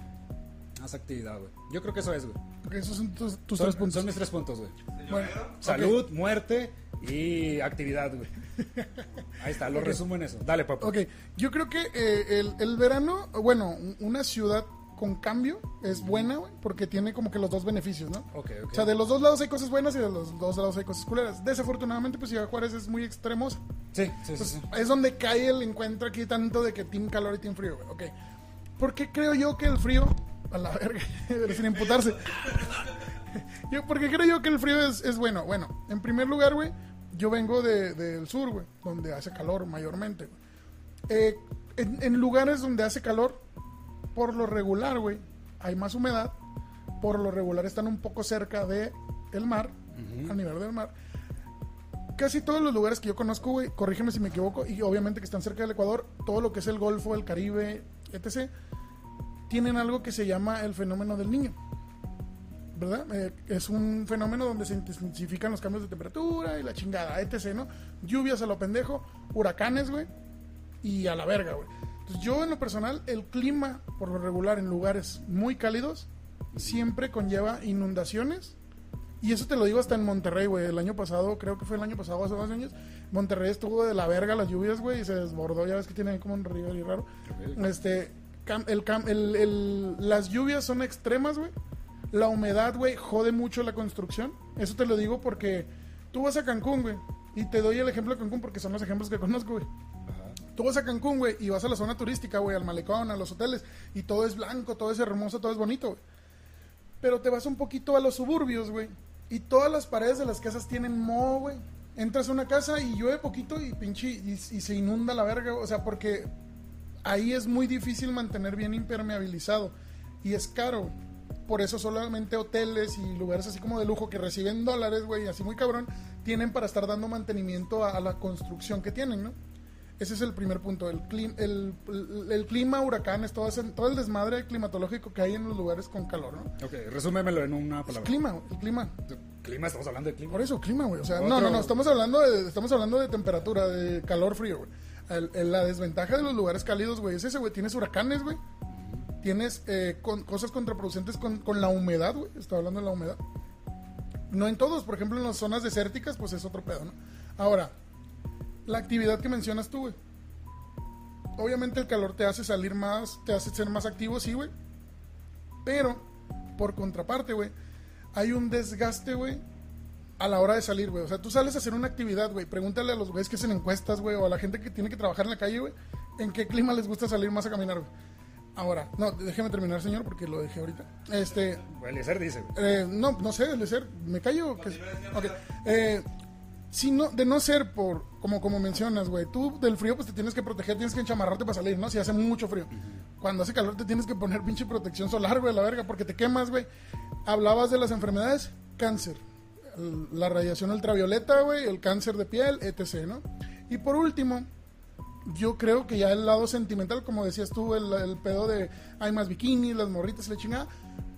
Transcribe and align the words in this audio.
Más 0.81 0.93
actividad, 0.93 1.39
güey. 1.39 1.51
Yo 1.73 1.81
creo 1.81 1.93
que 1.93 2.01
eso 2.01 2.13
es, 2.13 2.23
güey. 2.25 2.37
Ok, 2.65 2.73
esos 2.73 2.97
son 2.97 3.13
tus, 3.15 3.37
tus 3.47 3.57
Son, 3.57 3.65
tres 3.67 3.75
puntos. 3.75 3.93
son 3.95 4.05
mis 4.05 4.15
tres 4.15 4.29
puntos, 4.29 4.59
güey. 4.59 4.69
Bueno. 5.09 5.27
Salud, 5.59 6.09
muerte 6.11 6.69
y 7.07 7.59
actividad, 7.61 8.13
güey. 8.15 8.29
Ahí 9.43 9.51
está, 9.53 9.69
lo 9.71 9.81
resumo 9.81 10.15
en 10.15 10.23
eso. 10.23 10.37
Dale, 10.45 10.65
papá. 10.65 10.87
Ok, 10.87 10.97
yo 11.35 11.49
creo 11.49 11.67
que 11.69 11.81
eh, 11.95 12.39
el, 12.39 12.53
el 12.59 12.77
verano, 12.77 13.27
bueno, 13.41 13.69
un- 13.71 13.97
una 14.01 14.23
ciudad 14.23 14.65
con 14.97 15.15
cambio 15.15 15.59
es 15.83 16.01
buena, 16.01 16.35
güey, 16.37 16.51
porque 16.61 16.87
tiene 16.87 17.13
como 17.13 17.31
que 17.31 17.39
los 17.39 17.49
dos 17.49 17.63
beneficios, 17.63 18.09
¿no? 18.09 18.25
O 18.33 18.43
sea, 18.73 18.83
de 18.83 18.95
los 18.95 19.07
dos 19.07 19.21
lados 19.21 19.39
hay 19.39 19.47
cosas 19.47 19.69
buenas 19.69 19.95
y 19.95 19.99
de 19.99 20.09
los 20.09 20.37
dos 20.39 20.57
lados 20.57 20.75
hay 20.75 20.83
cosas 20.83 21.05
culeras. 21.05 21.45
Desafortunadamente, 21.45 22.17
pues 22.17 22.29
Ciudad 22.31 22.49
Juárez 22.49 22.73
es 22.73 22.87
muy 22.89 23.03
extremosa. 23.03 23.59
Sí, 23.93 24.05
sí, 24.05 24.11
sí. 24.25 24.33
Pues, 24.37 24.49
sí. 24.49 24.61
es 24.77 24.87
donde 24.87 25.15
cae 25.17 25.47
el 25.47 25.61
encuentro 25.61 26.07
aquí 26.09 26.25
tanto 26.25 26.61
de 26.63 26.73
que 26.73 26.83
team 26.83 27.09
calor 27.09 27.35
y 27.35 27.37
team 27.37 27.55
frío, 27.55 27.77
güey. 27.77 27.87
Ok. 27.89 28.03
¿Por 28.77 28.93
qué 28.93 29.11
creo 29.11 29.33
yo 29.33 29.55
que 29.57 29.67
el 29.67 29.77
frío... 29.77 30.05
A 30.51 30.57
la 30.57 30.71
verga, 30.71 30.99
sin 31.55 31.65
imputarse. 31.65 32.15
yo, 33.71 33.85
¿Por 33.85 33.99
qué 33.99 34.09
creo 34.09 34.25
yo 34.25 34.41
que 34.41 34.49
el 34.49 34.59
frío 34.59 34.87
es, 34.87 35.01
es 35.03 35.17
bueno? 35.17 35.45
Bueno, 35.45 35.85
en 35.89 36.01
primer 36.01 36.27
lugar, 36.27 36.53
güey, 36.53 36.71
yo 37.13 37.29
vengo 37.29 37.61
de- 37.61 37.93
del 37.93 38.27
sur, 38.27 38.49
güey, 38.51 38.65
donde 38.83 39.13
hace 39.13 39.31
calor 39.31 39.65
mayormente, 39.65 40.25
güey. 40.27 40.39
Eh, 41.09 41.35
en, 41.77 42.01
en 42.01 42.13
lugares 42.13 42.61
donde 42.61 42.83
hace 42.83 43.01
calor, 43.01 43.41
por 44.17 44.33
lo 44.35 44.47
regular, 44.47 44.97
güey, 44.97 45.19
hay 45.59 45.75
más 45.75 45.93
humedad. 45.93 46.33
Por 47.03 47.19
lo 47.19 47.29
regular 47.29 47.67
están 47.67 47.85
un 47.85 47.97
poco 47.97 48.23
cerca 48.23 48.65
de 48.65 48.91
el 49.31 49.45
mar, 49.45 49.69
a 50.27 50.33
nivel 50.33 50.59
del 50.59 50.73
mar. 50.73 50.91
Casi 52.17 52.41
todos 52.41 52.59
los 52.59 52.73
lugares 52.73 52.99
que 52.99 53.09
yo 53.09 53.15
conozco, 53.15 53.51
güey, 53.51 53.69
corrígeme 53.69 54.11
si 54.11 54.19
me 54.19 54.29
equivoco, 54.29 54.65
y 54.65 54.81
obviamente 54.81 55.21
que 55.21 55.25
están 55.25 55.43
cerca 55.43 55.61
del 55.61 55.69
Ecuador, 55.69 56.07
todo 56.25 56.41
lo 56.41 56.51
que 56.51 56.61
es 56.61 56.67
el 56.67 56.79
Golfo, 56.79 57.13
el 57.13 57.25
Caribe, 57.25 57.83
etc., 58.11 58.49
tienen 59.49 59.77
algo 59.77 60.01
que 60.01 60.11
se 60.11 60.25
llama 60.25 60.61
el 60.61 60.73
fenómeno 60.73 61.15
del 61.15 61.29
niño. 61.29 61.53
¿Verdad? 62.75 63.05
Eh, 63.13 63.35
es 63.45 63.69
un 63.69 64.05
fenómeno 64.07 64.45
donde 64.45 64.65
se 64.65 64.73
intensifican 64.73 65.51
los 65.51 65.61
cambios 65.61 65.83
de 65.83 65.89
temperatura 65.89 66.59
y 66.59 66.63
la 66.63 66.73
chingada, 66.73 67.21
etc., 67.21 67.53
¿no? 67.53 67.67
Lluvias 68.01 68.41
a 68.41 68.47
lo 68.47 68.57
pendejo, 68.57 69.05
huracanes, 69.35 69.91
güey, 69.91 70.07
y 70.81 71.05
a 71.05 71.15
la 71.15 71.27
verga, 71.27 71.53
güey. 71.53 71.67
Entonces, 72.07 72.23
yo 72.23 72.43
en 72.43 72.49
lo 72.49 72.57
personal, 72.59 73.01
el 73.05 73.25
clima, 73.25 73.81
por 73.99 74.09
lo 74.09 74.17
regular, 74.17 74.59
en 74.59 74.67
lugares 74.69 75.21
muy 75.27 75.55
cálidos, 75.57 76.07
siempre 76.55 77.11
conlleva 77.11 77.63
inundaciones. 77.63 78.55
Y 79.21 79.33
eso 79.33 79.47
te 79.47 79.55
lo 79.57 79.65
digo 79.65 79.79
hasta 79.79 79.95
en 79.95 80.05
Monterrey, 80.05 80.45
güey. 80.45 80.65
El 80.65 80.77
año 80.77 80.95
pasado, 80.95 81.37
creo 81.37 81.57
que 81.57 81.65
fue 81.65 81.75
el 81.77 81.83
año 81.83 81.97
pasado, 81.97 82.23
hace 82.23 82.35
dos 82.35 82.49
años, 82.51 82.71
Monterrey 83.11 83.49
estuvo 83.49 83.83
de 83.83 83.93
la 83.93 84.07
verga 84.07 84.35
las 84.35 84.47
lluvias, 84.47 84.79
güey, 84.79 85.01
y 85.01 85.05
se 85.05 85.15
desbordó. 85.15 85.65
Ya 85.67 85.75
ves 85.75 85.87
que 85.87 85.93
tiene 85.93 86.11
ahí 86.11 86.19
como 86.19 86.35
un 86.35 86.43
río 86.43 86.71
ahí 86.71 86.81
raro. 86.83 87.05
Este, 87.65 88.11
el, 88.67 88.85
cam- 88.85 89.07
el- 89.09 89.35
el- 89.35 89.95
las 89.99 90.29
lluvias 90.29 90.63
son 90.63 90.81
extremas, 90.83 91.37
güey. 91.37 91.51
La 92.11 92.29
humedad, 92.29 92.75
güey, 92.77 92.95
jode 92.95 93.31
mucho 93.33 93.63
la 93.63 93.73
construcción. 93.73 94.31
Eso 94.57 94.75
te 94.75 94.85
lo 94.85 94.95
digo 94.95 95.19
porque 95.19 95.65
tú 96.11 96.21
vas 96.23 96.37
a 96.37 96.45
Cancún, 96.45 96.83
güey. 96.83 96.95
Y 97.35 97.45
te 97.49 97.61
doy 97.61 97.79
el 97.79 97.89
ejemplo 97.89 98.13
de 98.13 98.19
Cancún 98.19 98.39
porque 98.39 98.59
son 98.61 98.71
los 98.71 98.81
ejemplos 98.81 99.09
que 99.09 99.19
conozco, 99.19 99.53
güey. 99.53 99.65
Tú 100.57 100.63
vas 100.63 100.75
a 100.75 100.83
Cancún, 100.83 101.19
güey, 101.19 101.35
y 101.39 101.49
vas 101.49 101.63
a 101.63 101.69
la 101.69 101.75
zona 101.75 101.95
turística, 101.95 102.39
güey, 102.39 102.57
al 102.57 102.65
malecón, 102.65 103.11
a 103.11 103.15
los 103.15 103.31
hoteles, 103.31 103.63
y 103.93 104.01
todo 104.01 104.25
es 104.25 104.35
blanco, 104.35 104.75
todo 104.75 104.91
es 104.91 104.97
hermoso, 104.97 105.39
todo 105.39 105.51
es 105.51 105.57
bonito, 105.57 105.89
güey. 105.89 105.99
Pero 106.99 107.21
te 107.21 107.29
vas 107.29 107.45
un 107.45 107.57
poquito 107.57 107.95
a 107.95 107.99
los 107.99 108.15
suburbios, 108.15 108.71
güey, 108.71 108.89
y 109.29 109.39
todas 109.39 109.71
las 109.71 109.85
paredes 109.85 110.17
de 110.17 110.25
las 110.25 110.41
casas 110.41 110.67
tienen 110.67 110.99
moho, 110.99 111.41
güey. 111.41 111.57
Entras 111.95 112.27
a 112.27 112.31
una 112.31 112.47
casa 112.47 112.81
y 112.81 112.95
llueve 112.95 113.19
poquito 113.19 113.61
y 113.61 113.71
pinche, 113.73 114.09
y, 114.09 114.35
se 114.35 114.73
inunda 114.73 115.13
la 115.13 115.21
verga, 115.21 115.53
o 115.53 115.67
sea, 115.67 115.83
porque 115.83 116.25
ahí 117.03 117.33
es 117.33 117.45
muy 117.45 117.67
difícil 117.67 118.11
mantener 118.11 118.55
bien 118.55 118.73
impermeabilizado, 118.73 119.71
y 120.23 120.33
es 120.33 120.47
caro. 120.47 120.89
Por 121.47 121.61
eso 121.61 121.77
solamente 121.77 122.35
hoteles 122.35 122.97
y 122.97 123.15
lugares 123.15 123.45
así 123.45 123.59
como 123.59 123.77
de 123.77 123.85
lujo 123.85 124.09
que 124.09 124.17
reciben 124.17 124.65
dólares, 124.65 125.03
güey, 125.03 125.27
así 125.27 125.43
muy 125.43 125.55
cabrón, 125.55 125.85
tienen 126.23 126.51
para 126.51 126.65
estar 126.65 126.87
dando 126.87 127.07
mantenimiento 127.07 127.85
a 127.85 127.99
la 127.99 128.15
construcción 128.15 128.81
que 128.81 128.91
tienen, 128.91 129.23
¿no? 129.23 129.33
Ese 129.99 130.13
es 130.13 130.21
el 130.21 130.33
primer 130.33 130.59
punto. 130.59 130.89
El, 130.89 131.01
clim- 131.09 131.33
el, 131.37 131.73
el- 131.87 132.31
el 132.31 132.45
clima, 132.45 132.81
huracanes, 132.81 133.33
todo, 133.33 133.47
ese- 133.47 133.63
todo 133.63 133.87
el 133.87 133.95
desmadre 133.95 134.45
climatológico 134.45 135.11
que 135.11 135.21
hay 135.23 135.33
en 135.35 135.47
los 135.47 135.57
lugares 135.57 135.87
con 135.89 136.05
calor, 136.07 136.33
¿no? 136.35 136.41
Ok, 136.65 136.73
resúmemelo 136.91 137.43
en 137.43 137.53
una 137.53 137.83
palabra. 137.83 138.03
Clima, 138.05 138.31
güey, 138.31 138.43
el 138.51 138.57
clima. 138.59 138.89
Clima, 139.41 139.67
estamos 139.67 139.87
hablando 139.87 140.09
de 140.09 140.15
clima. 140.15 140.31
Por 140.33 140.41
eso, 140.41 140.59
clima, 140.61 140.85
güey. 140.85 141.01
O 141.01 141.05
sea, 141.05 141.15
Otro- 141.17 141.29
no, 141.29 141.41
no, 141.41 141.49
no, 141.49 141.59
estamos 141.59 141.87
hablando 141.87 142.19
de, 142.19 142.47
estamos 142.47 142.71
hablando 142.71 142.99
de 142.99 143.07
temperatura, 143.07 143.67
de 143.67 144.01
calor 144.03 144.35
frío, 144.35 144.59
güey. 144.59 144.69
El- 145.09 145.31
el- 145.33 145.51
la 145.51 145.63
desventaja 145.65 146.15
de 146.17 146.21
los 146.23 146.35
lugares 146.35 146.63
cálidos, 146.63 146.99
güey, 146.99 147.15
es 147.15 147.23
ese, 147.23 147.39
güey. 147.39 147.51
Tienes 147.51 147.73
huracanes, 147.73 148.21
güey. 148.23 148.37
Tienes 149.23 149.63
eh, 149.67 149.97
con- 150.03 150.23
cosas 150.23 150.51
contraproducentes 150.51 151.17
con, 151.17 151.37
con 151.39 151.59
la 151.59 151.69
humedad, 151.69 152.13
güey. 152.15 152.29
Estoy 152.37 152.59
hablando 152.59 152.81
de 152.81 152.85
la 152.85 152.91
humedad. 152.91 153.17
No 154.31 154.47
en 154.47 154.57
todos, 154.57 154.83
por 154.83 154.93
ejemplo, 154.95 155.17
en 155.17 155.23
las 155.23 155.37
zonas 155.37 155.63
desérticas, 155.63 156.17
pues 156.17 156.33
es 156.33 156.45
otro 156.45 156.63
pedo, 156.63 156.85
¿no? 156.85 156.91
Ahora, 157.37 157.71
la 158.67 158.77
actividad 158.77 159.19
que 159.19 159.29
mencionas 159.29 159.69
tú, 159.69 159.79
güey. 159.79 159.95
Obviamente 161.39 161.79
el 161.79 161.87
calor 161.87 162.15
te 162.15 162.25
hace 162.25 162.43
salir 162.43 162.75
más, 162.75 163.19
te 163.25 163.33
hace 163.33 163.49
ser 163.49 163.69
más 163.69 163.85
activo, 163.85 164.19
sí, 164.19 164.33
güey. 164.33 164.49
Pero, 165.65 165.99
por 166.57 166.75
contraparte, 166.75 167.33
güey, 167.33 167.51
hay 168.13 168.31
un 168.31 168.49
desgaste, 168.49 169.13
güey, 169.13 169.39
a 170.19 170.27
la 170.27 170.39
hora 170.39 170.55
de 170.55 170.61
salir, 170.61 170.89
güey. 170.89 171.03
O 171.03 171.07
sea, 171.07 171.21
tú 171.21 171.29
sales 171.29 171.55
a 171.55 171.59
hacer 171.59 171.73
una 171.73 171.87
actividad, 171.87 172.31
güey. 172.31 172.45
Pregúntale 172.45 172.91
a 172.91 172.95
los 172.95 173.11
güeyes 173.11 173.29
que 173.29 173.35
hacen 173.35 173.51
encuestas, 173.51 174.01
güey, 174.01 174.15
o 174.15 174.25
a 174.25 174.29
la 174.29 174.39
gente 174.39 174.59
que 174.59 174.69
tiene 174.71 174.89
que 174.89 174.97
trabajar 174.97 175.25
en 175.25 175.31
la 175.31 175.37
calle, 175.37 175.59
güey, 175.59 175.73
en 176.19 176.31
qué 176.31 176.47
clima 176.47 176.73
les 176.73 176.87
gusta 176.87 177.07
salir 177.07 177.29
más 177.31 177.45
a 177.45 177.49
caminar, 177.51 177.79
güey. 177.79 177.91
Ahora, 178.55 178.89
no, 178.97 179.11
déjeme 179.11 179.51
terminar, 179.51 179.79
señor, 179.83 180.03
porque 180.03 180.27
lo 180.27 180.41
dejé 180.41 180.59
ahorita. 180.59 180.83
Este, 181.11 181.59
Eliezer 181.87 182.17
dice, 182.17 182.41
güey. 182.41 182.65
eh, 182.65 182.85
no, 182.89 183.11
no 183.11 183.31
sé, 183.31 183.55
de 183.55 183.67
ser, 183.67 183.87
me 184.03 184.19
callo. 184.19 184.57
Eh, 185.65 186.01
si 186.69 186.91
no, 186.91 187.09
de 187.09 187.25
no 187.25 187.39
ser 187.39 187.73
por, 187.73 188.03
como, 188.19 188.41
como 188.41 188.59
mencionas, 188.59 189.09
güey, 189.09 189.25
tú 189.31 189.57
del 189.59 189.77
frío 189.77 189.95
pues 189.95 190.07
te 190.07 190.13
tienes 190.13 190.33
que 190.33 190.43
proteger, 190.43 190.77
tienes 190.77 190.93
que 190.93 190.99
enchamarrarte 190.99 191.45
para 191.45 191.55
salir, 191.55 191.77
¿no? 191.77 191.89
Si 191.89 191.97
hace 191.97 192.13
mucho 192.13 192.47
frío. 192.47 192.67
Cuando 193.21 193.43
hace 193.43 193.53
calor 193.53 193.75
te 193.77 193.85
tienes 193.85 194.05
que 194.05 194.15
poner 194.15 194.43
pinche 194.43 194.65
protección 194.65 195.09
solar, 195.09 195.39
güey, 195.39 195.53
la 195.53 195.61
verga, 195.61 195.85
porque 195.85 196.05
te 196.05 196.15
quemas, 196.15 196.49
güey. 196.49 196.67
Hablabas 197.25 197.71
de 197.71 197.77
las 197.77 197.91
enfermedades, 197.91 198.51
cáncer, 198.77 199.17
la 200.11 200.29
radiación 200.29 200.71
ultravioleta, 200.71 201.41
güey, 201.41 201.65
el 201.65 201.79
cáncer 201.79 202.17
de 202.17 202.25
piel, 202.25 202.59
etc., 202.61 203.05
¿no? 203.07 203.21
Y 203.69 203.77
por 203.77 203.95
último, 203.95 204.45
yo 205.35 205.57
creo 205.57 205.87
que 205.87 205.97
ya 205.97 206.11
el 206.11 206.25
lado 206.25 206.47
sentimental, 206.47 207.03
como 207.03 207.25
decías 207.25 207.49
tú, 207.49 207.75
el, 207.75 207.91
el 207.93 208.17
pedo 208.17 208.47
de 208.47 208.69
hay 208.99 209.11
más 209.11 209.27
bikinis, 209.27 209.75
las 209.75 209.89
morritas 209.89 210.27
la 210.27 210.37
chingada, 210.37 210.67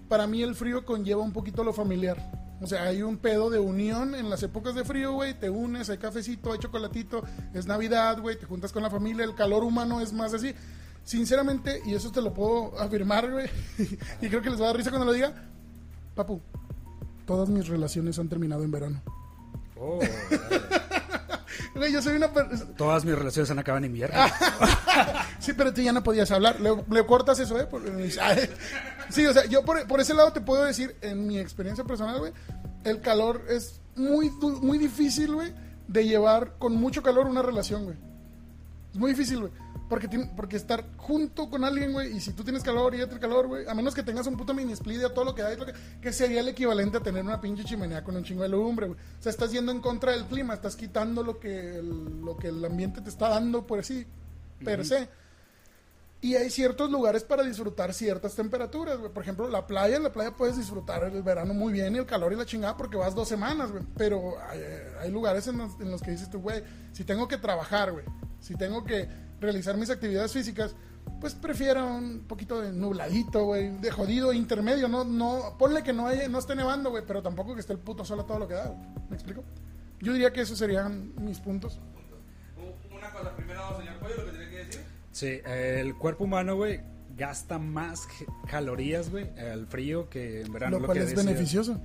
para 0.08 0.28
mí 0.28 0.42
el 0.42 0.56
frío 0.56 0.86
conlleva 0.86 1.22
un 1.22 1.34
poquito 1.34 1.64
lo 1.64 1.74
familiar. 1.74 2.49
O 2.62 2.68
sea, 2.68 2.84
hay 2.84 3.02
un 3.02 3.18
pedo 3.18 3.50
de 3.50 3.60
unión 3.60 4.16
en 4.16 4.30
las 4.30 4.44
épocas 4.44 4.76
de 4.76 4.84
frío, 4.84 5.14
güey, 5.14 5.34
te 5.34 5.50
unes, 5.50 5.90
hay 5.90 5.98
cafecito, 5.98 6.52
hay 6.52 6.60
chocolatito, 6.60 7.24
es 7.54 7.66
Navidad, 7.66 8.20
güey, 8.20 8.38
te 8.38 8.46
juntas 8.46 8.72
con 8.74 8.84
la 8.84 8.90
familia, 8.90 9.24
el 9.24 9.34
calor 9.36 9.64
humano 9.64 10.02
es 10.02 10.12
más 10.12 10.34
así. 10.34 10.54
Sinceramente, 11.04 11.82
y 11.86 11.96
eso 11.96 12.12
te 12.12 12.22
lo 12.22 12.34
puedo 12.34 12.78
afirmar, 12.80 13.32
güey, 13.32 13.50
y 14.22 14.28
creo 14.28 14.42
que 14.42 14.50
les 14.50 14.60
va 14.60 14.66
a 14.66 14.68
dar 14.68 14.78
risa 14.78 14.90
cuando 14.90 15.06
lo 15.06 15.14
diga, 15.14 15.34
papu, 16.16 16.42
todas 17.26 17.48
mis 17.50 17.68
relaciones 17.68 18.20
han 18.20 18.28
terminado 18.28 18.64
en 18.64 18.72
verano. 18.72 19.02
Oh, 19.80 20.00
Güey, 21.76 21.94
yo 21.94 22.02
soy 22.02 22.18
una... 22.18 22.30
todas 22.76 23.06
mis 23.06 23.16
relaciones 23.16 23.50
han 23.52 23.60
acabado 23.60 23.86
en 23.86 23.92
invierno. 23.92 24.18
Sí, 25.40 25.54
pero 25.54 25.74
tú 25.74 25.82
ya 25.82 25.94
no 25.94 26.04
podías 26.04 26.30
hablar. 26.32 26.60
Le, 26.60 26.70
le 26.90 27.06
cortas 27.06 27.40
eso, 27.40 27.58
¿eh? 27.58 27.66
Porque 27.66 27.90
me 27.92 28.04
dice, 28.04 28.20
"Ay". 28.20 28.50
Sí, 29.10 29.26
o 29.26 29.34
sea, 29.34 29.46
yo 29.46 29.64
por, 29.64 29.86
por 29.88 30.00
ese 30.00 30.14
lado 30.14 30.32
te 30.34 30.42
puedo 30.42 30.64
decir, 30.64 30.96
en 31.02 31.28
mi 31.28 31.40
experiencia 31.40 31.84
personal, 31.84 32.20
güey, 32.20 32.34
el 32.84 33.02
calor 33.02 33.44
es 33.50 33.82
muy, 33.96 34.30
muy 34.62 34.78
difícil, 34.78 35.34
güey, 35.34 35.54
de 35.88 36.06
llevar 36.06 36.58
con 36.58 36.76
mucho 36.76 37.04
calor 37.04 37.28
una 37.28 37.42
relación, 37.42 37.86
güey. 37.86 37.98
Es 38.94 39.00
muy 39.00 39.12
difícil, 39.12 39.42
güey. 39.42 39.52
Porque, 39.90 40.08
porque 40.36 40.56
estar 40.56 40.86
junto 40.98 41.50
con 41.50 41.64
alguien, 41.64 41.92
güey, 41.92 42.16
y 42.16 42.20
si 42.20 42.34
tú 42.34 42.44
tienes 42.44 42.62
calor 42.62 42.94
y 42.94 42.98
tiene 42.98 43.20
calor, 43.20 43.48
güey, 43.48 43.68
a 43.68 43.74
menos 43.74 43.96
que 43.96 44.04
tengas 44.04 44.28
un 44.28 44.38
puto 44.38 44.54
mini 44.54 44.74
split 44.74 45.00
de 45.00 45.10
todo 45.10 45.26
lo 45.26 45.34
que 45.34 45.42
hay, 45.42 45.58
lo 45.58 45.66
que, 45.66 45.74
que 46.00 46.14
sería 46.14 46.42
el 46.42 46.48
equivalente 46.48 46.98
a 46.98 47.00
tener 47.02 47.24
una 47.24 47.42
pinche 47.42 47.64
chimenea 47.64 48.04
con 48.04 48.16
un 48.16 48.24
chingo 48.24 48.44
de 48.44 48.50
lumbre, 48.50 48.86
güey. 48.86 49.00
O 49.00 49.22
sea, 49.22 49.32
estás 49.32 49.52
yendo 49.52 49.72
en 49.72 49.80
contra 49.82 50.12
del 50.12 50.26
clima, 50.26 50.54
estás 50.54 50.76
quitando 50.76 51.24
lo 51.24 51.40
que 51.40 51.80
el, 51.80 52.22
lo 52.22 52.38
que 52.38 52.50
el 52.50 52.64
ambiente 52.64 53.02
te 53.02 53.10
está 53.10 53.30
dando, 53.30 53.66
por 53.66 53.80
así, 53.80 54.06
per 54.64 54.86
se. 54.86 55.10
Y 56.22 56.36
hay 56.36 56.50
ciertos 56.50 56.92
lugares 56.92 57.24
para 57.24 57.44
disfrutar 57.44 57.94
ciertas 57.94 58.36
temperaturas, 58.36 58.98
güey. 58.98 59.12
Por 59.12 59.24
ejemplo, 59.24 59.48
la 59.48 59.66
playa, 59.66 59.96
en 59.96 60.04
la 60.04 60.12
playa 60.12 60.36
puedes 60.36 60.58
disfrutar 60.58 61.04
el 61.06 61.24
verano 61.24 61.54
muy 61.54 61.72
bien 61.72 61.96
y 61.96 62.00
el 62.00 62.06
calor 62.06 62.34
y 62.34 62.36
la 62.36 62.46
chingada 62.46 62.76
porque 62.76 62.98
vas 62.98 63.16
dos 63.16 63.30
semanas, 63.30 63.72
güey. 63.72 63.84
Pero 63.96 64.34
hay, 64.50 64.60
hay 65.00 65.12
lugares 65.12 65.48
en 65.48 65.60
los, 65.60 65.80
en 65.80 65.90
los 65.90 66.02
que 66.02 66.12
dices 66.12 66.30
tú, 66.30 66.42
güey, 66.42 66.62
si 66.92 67.06
tengo 67.06 67.28
que 67.30 67.38
trabajar, 67.38 67.94
güey, 67.94 68.04
si 68.42 68.56
tengo 68.56 68.84
que 68.84 69.08
realizar 69.40 69.78
mis 69.78 69.90
actividades 69.90 70.34
físicas, 70.34 70.76
pues 71.22 71.36
prefiero 71.36 71.86
un 71.86 72.26
poquito 72.28 72.60
de 72.62 72.74
nubladito, 72.74 73.46
güey, 73.46 73.78
de 73.78 73.90
jodido, 73.90 74.34
intermedio, 74.34 74.90
no, 74.90 75.06
no, 75.06 75.56
ponle 75.58 75.84
que 75.84 75.94
no, 75.94 76.08
haya, 76.08 76.28
no 76.28 76.40
esté 76.40 76.54
nevando, 76.56 76.90
güey, 76.90 77.04
pero 77.06 77.22
tampoco 77.22 77.54
que 77.54 77.62
esté 77.62 77.74
el 77.74 77.80
puto 77.80 78.04
sol 78.04 78.20
a 78.20 78.26
todo 78.26 78.40
lo 78.40 78.48
que 78.48 78.56
da, 78.56 78.68
güey. 78.68 78.88
¿Me 79.10 79.16
explico? 79.16 79.44
Yo 80.02 80.14
diría 80.14 80.32
que 80.32 80.42
esos 80.42 80.58
serían 80.58 81.14
mis 81.22 81.40
puntos. 81.40 81.80
Una 82.92 83.12
cosa, 83.12 83.36
primero, 83.36 83.78
señor 83.78 83.96
Pollo, 84.00 84.18
lo 84.18 84.32
que. 84.32 84.39
Sí, 85.20 85.40
el 85.46 85.96
cuerpo 85.96 86.24
humano, 86.26 86.56
güey, 86.56 86.80
gasta 87.18 87.60
más 87.60 88.08
calorías, 88.50 89.10
güey, 89.10 89.28
al 89.38 89.68
frío 89.68 90.10
que 90.10 90.42
en 90.42 90.54
verano. 90.54 90.80
lo 90.80 90.86
cual 90.86 90.98
que 90.98 91.04
es 91.04 91.10
decía. 91.12 91.24
beneficioso. 91.24 91.82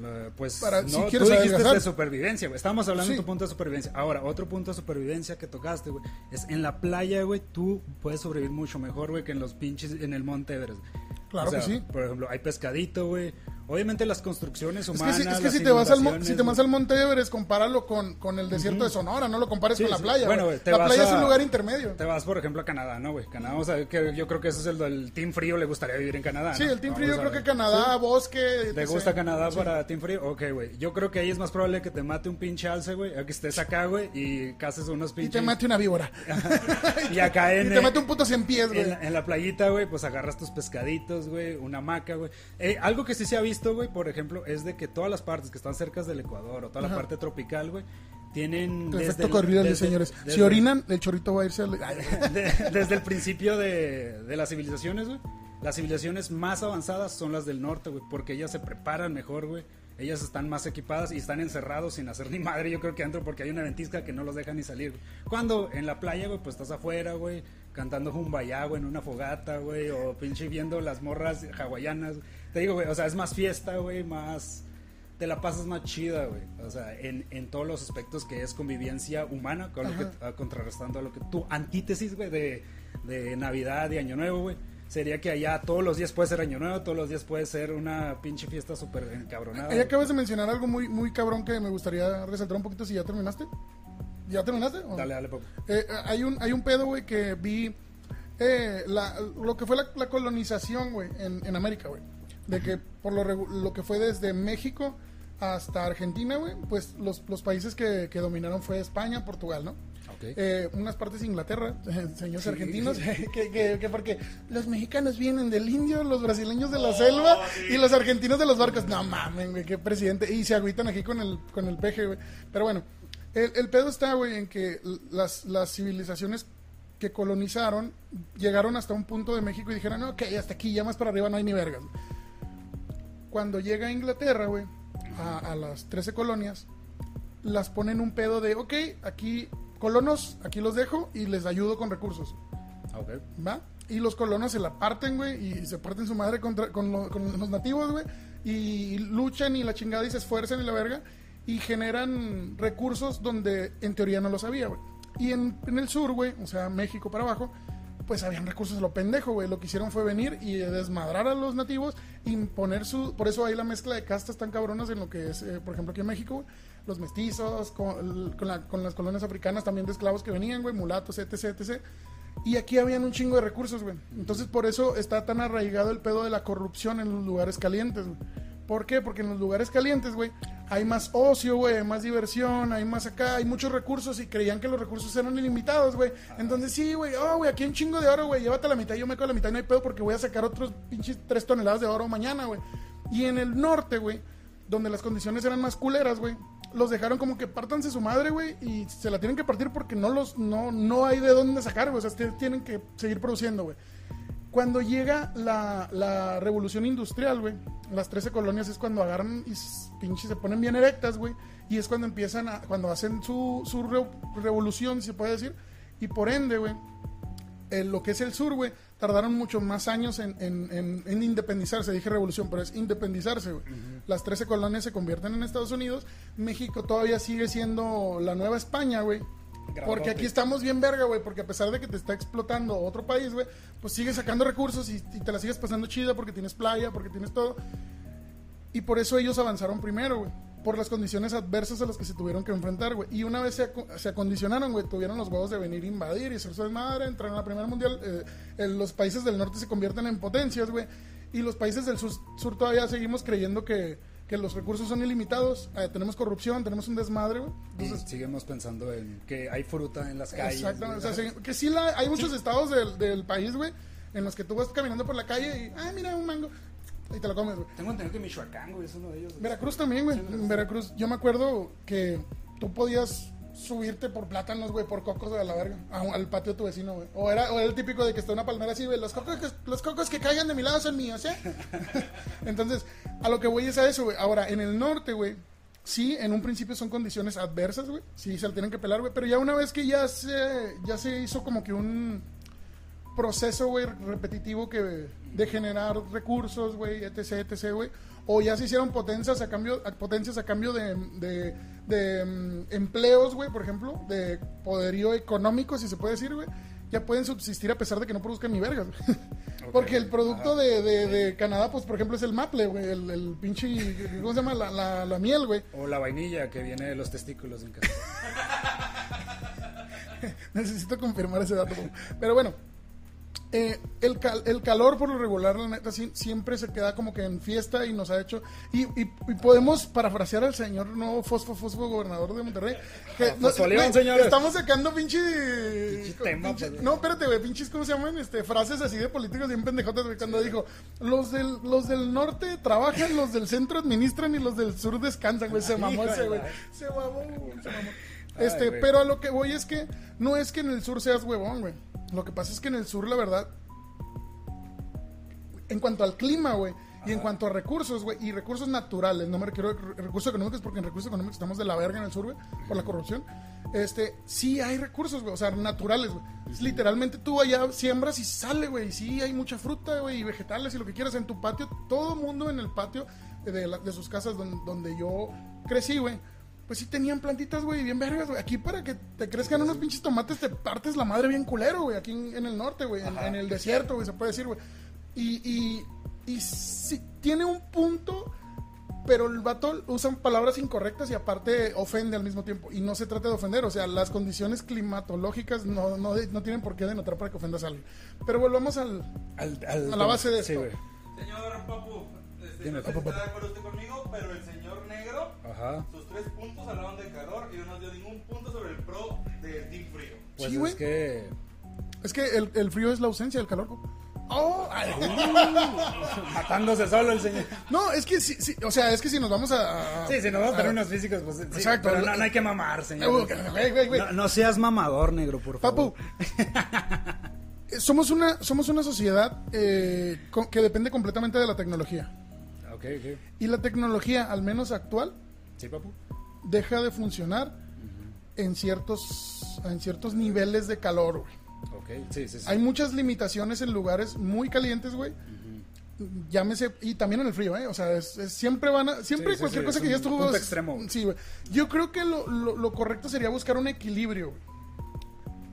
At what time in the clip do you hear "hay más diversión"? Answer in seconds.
181.78-182.72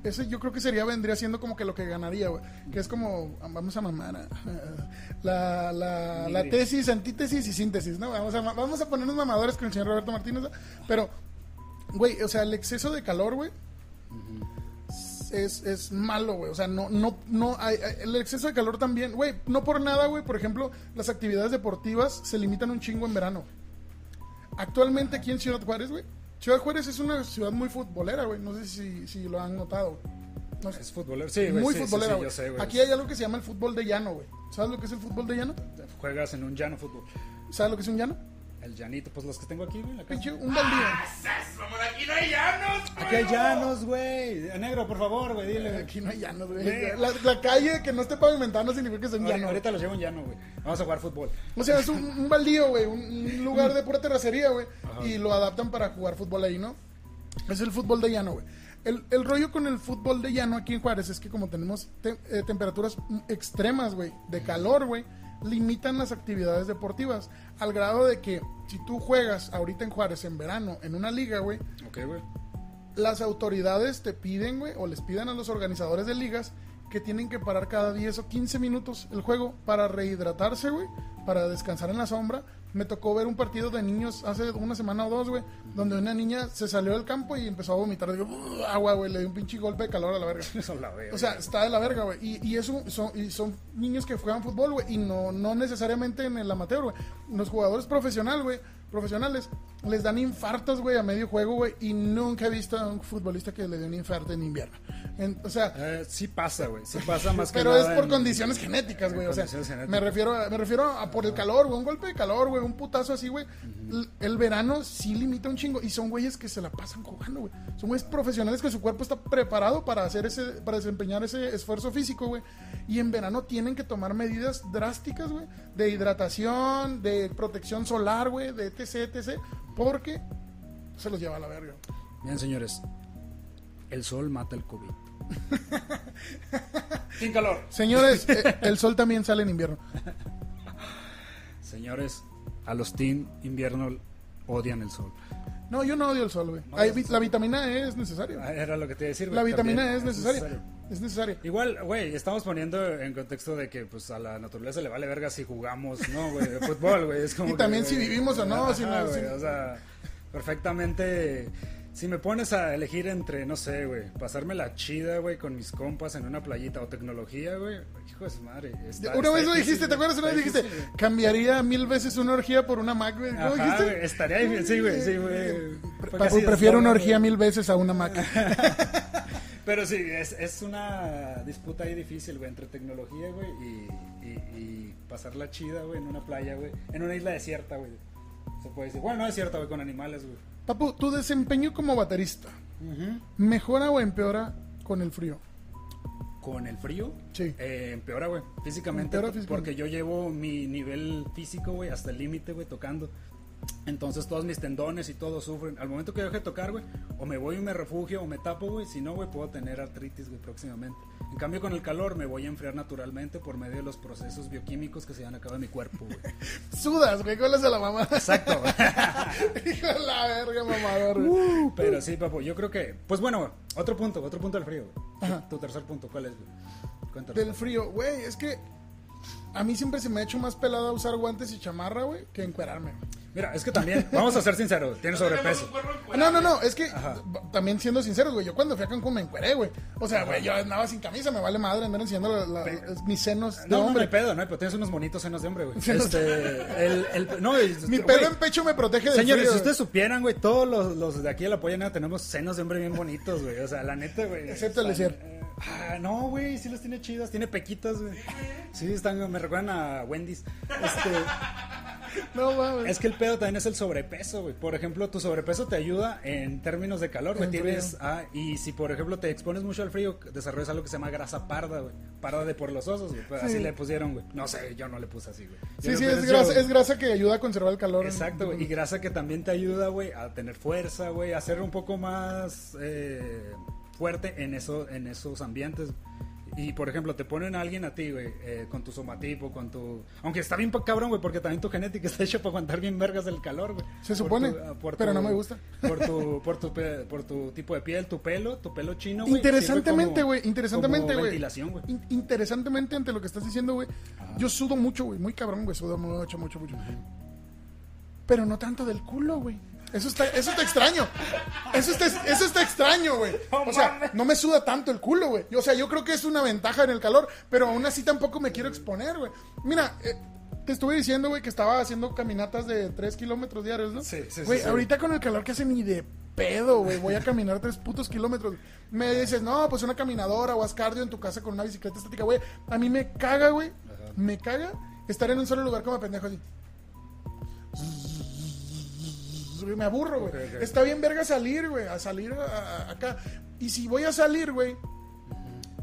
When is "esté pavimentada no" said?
48.04-48.74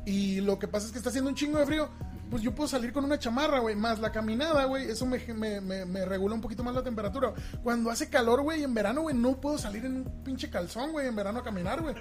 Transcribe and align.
Y 0.07 0.41
lo 0.41 0.59
que 0.59 0.69
pasa 0.69 0.87
es 0.87 0.93
que 0.93 0.99
está 0.99 1.11
haciendo 1.11 1.31
un 1.31 1.37
chingo 1.37 1.59
de 1.59 1.67
frío. 1.67 1.89
Pues 2.31 2.43
yo 2.43 2.55
puedo 2.55 2.67
salir 2.69 2.93
con 2.93 3.05
una 3.05 3.19
chamarra, 3.19 3.61
güey. 3.61 3.77
Más 3.77 4.01
la 4.01 4.11
caminada, 4.11 4.65
güey. 4.65 4.91
Eso 4.91 5.07
me, 5.07 5.19
me, 5.35 5.61
me- 5.61 5.85
me 5.85 6.05
regula 6.05 6.35
un 6.35 6.41
poquito 6.41 6.65
más 6.65 6.75
la 6.75 6.83
temperatura. 6.83 7.33
Cuando 7.63 7.91
hace 7.91 8.09
calor, 8.09 8.43
güey, 8.43 8.63
en 8.65 8.75
verano, 8.75 9.03
güey, 9.03 9.15
no 9.17 9.41
puedo 9.41 9.57
salir 9.59 9.85
en 9.85 9.97
un 9.97 10.25
pinche 10.25 10.51
calzón, 10.51 10.93
güey, 10.93 11.07
en 11.07 11.17
verano 11.17 11.41
a 11.41 11.45
caminar, 11.45 11.81
güey. 11.83 11.95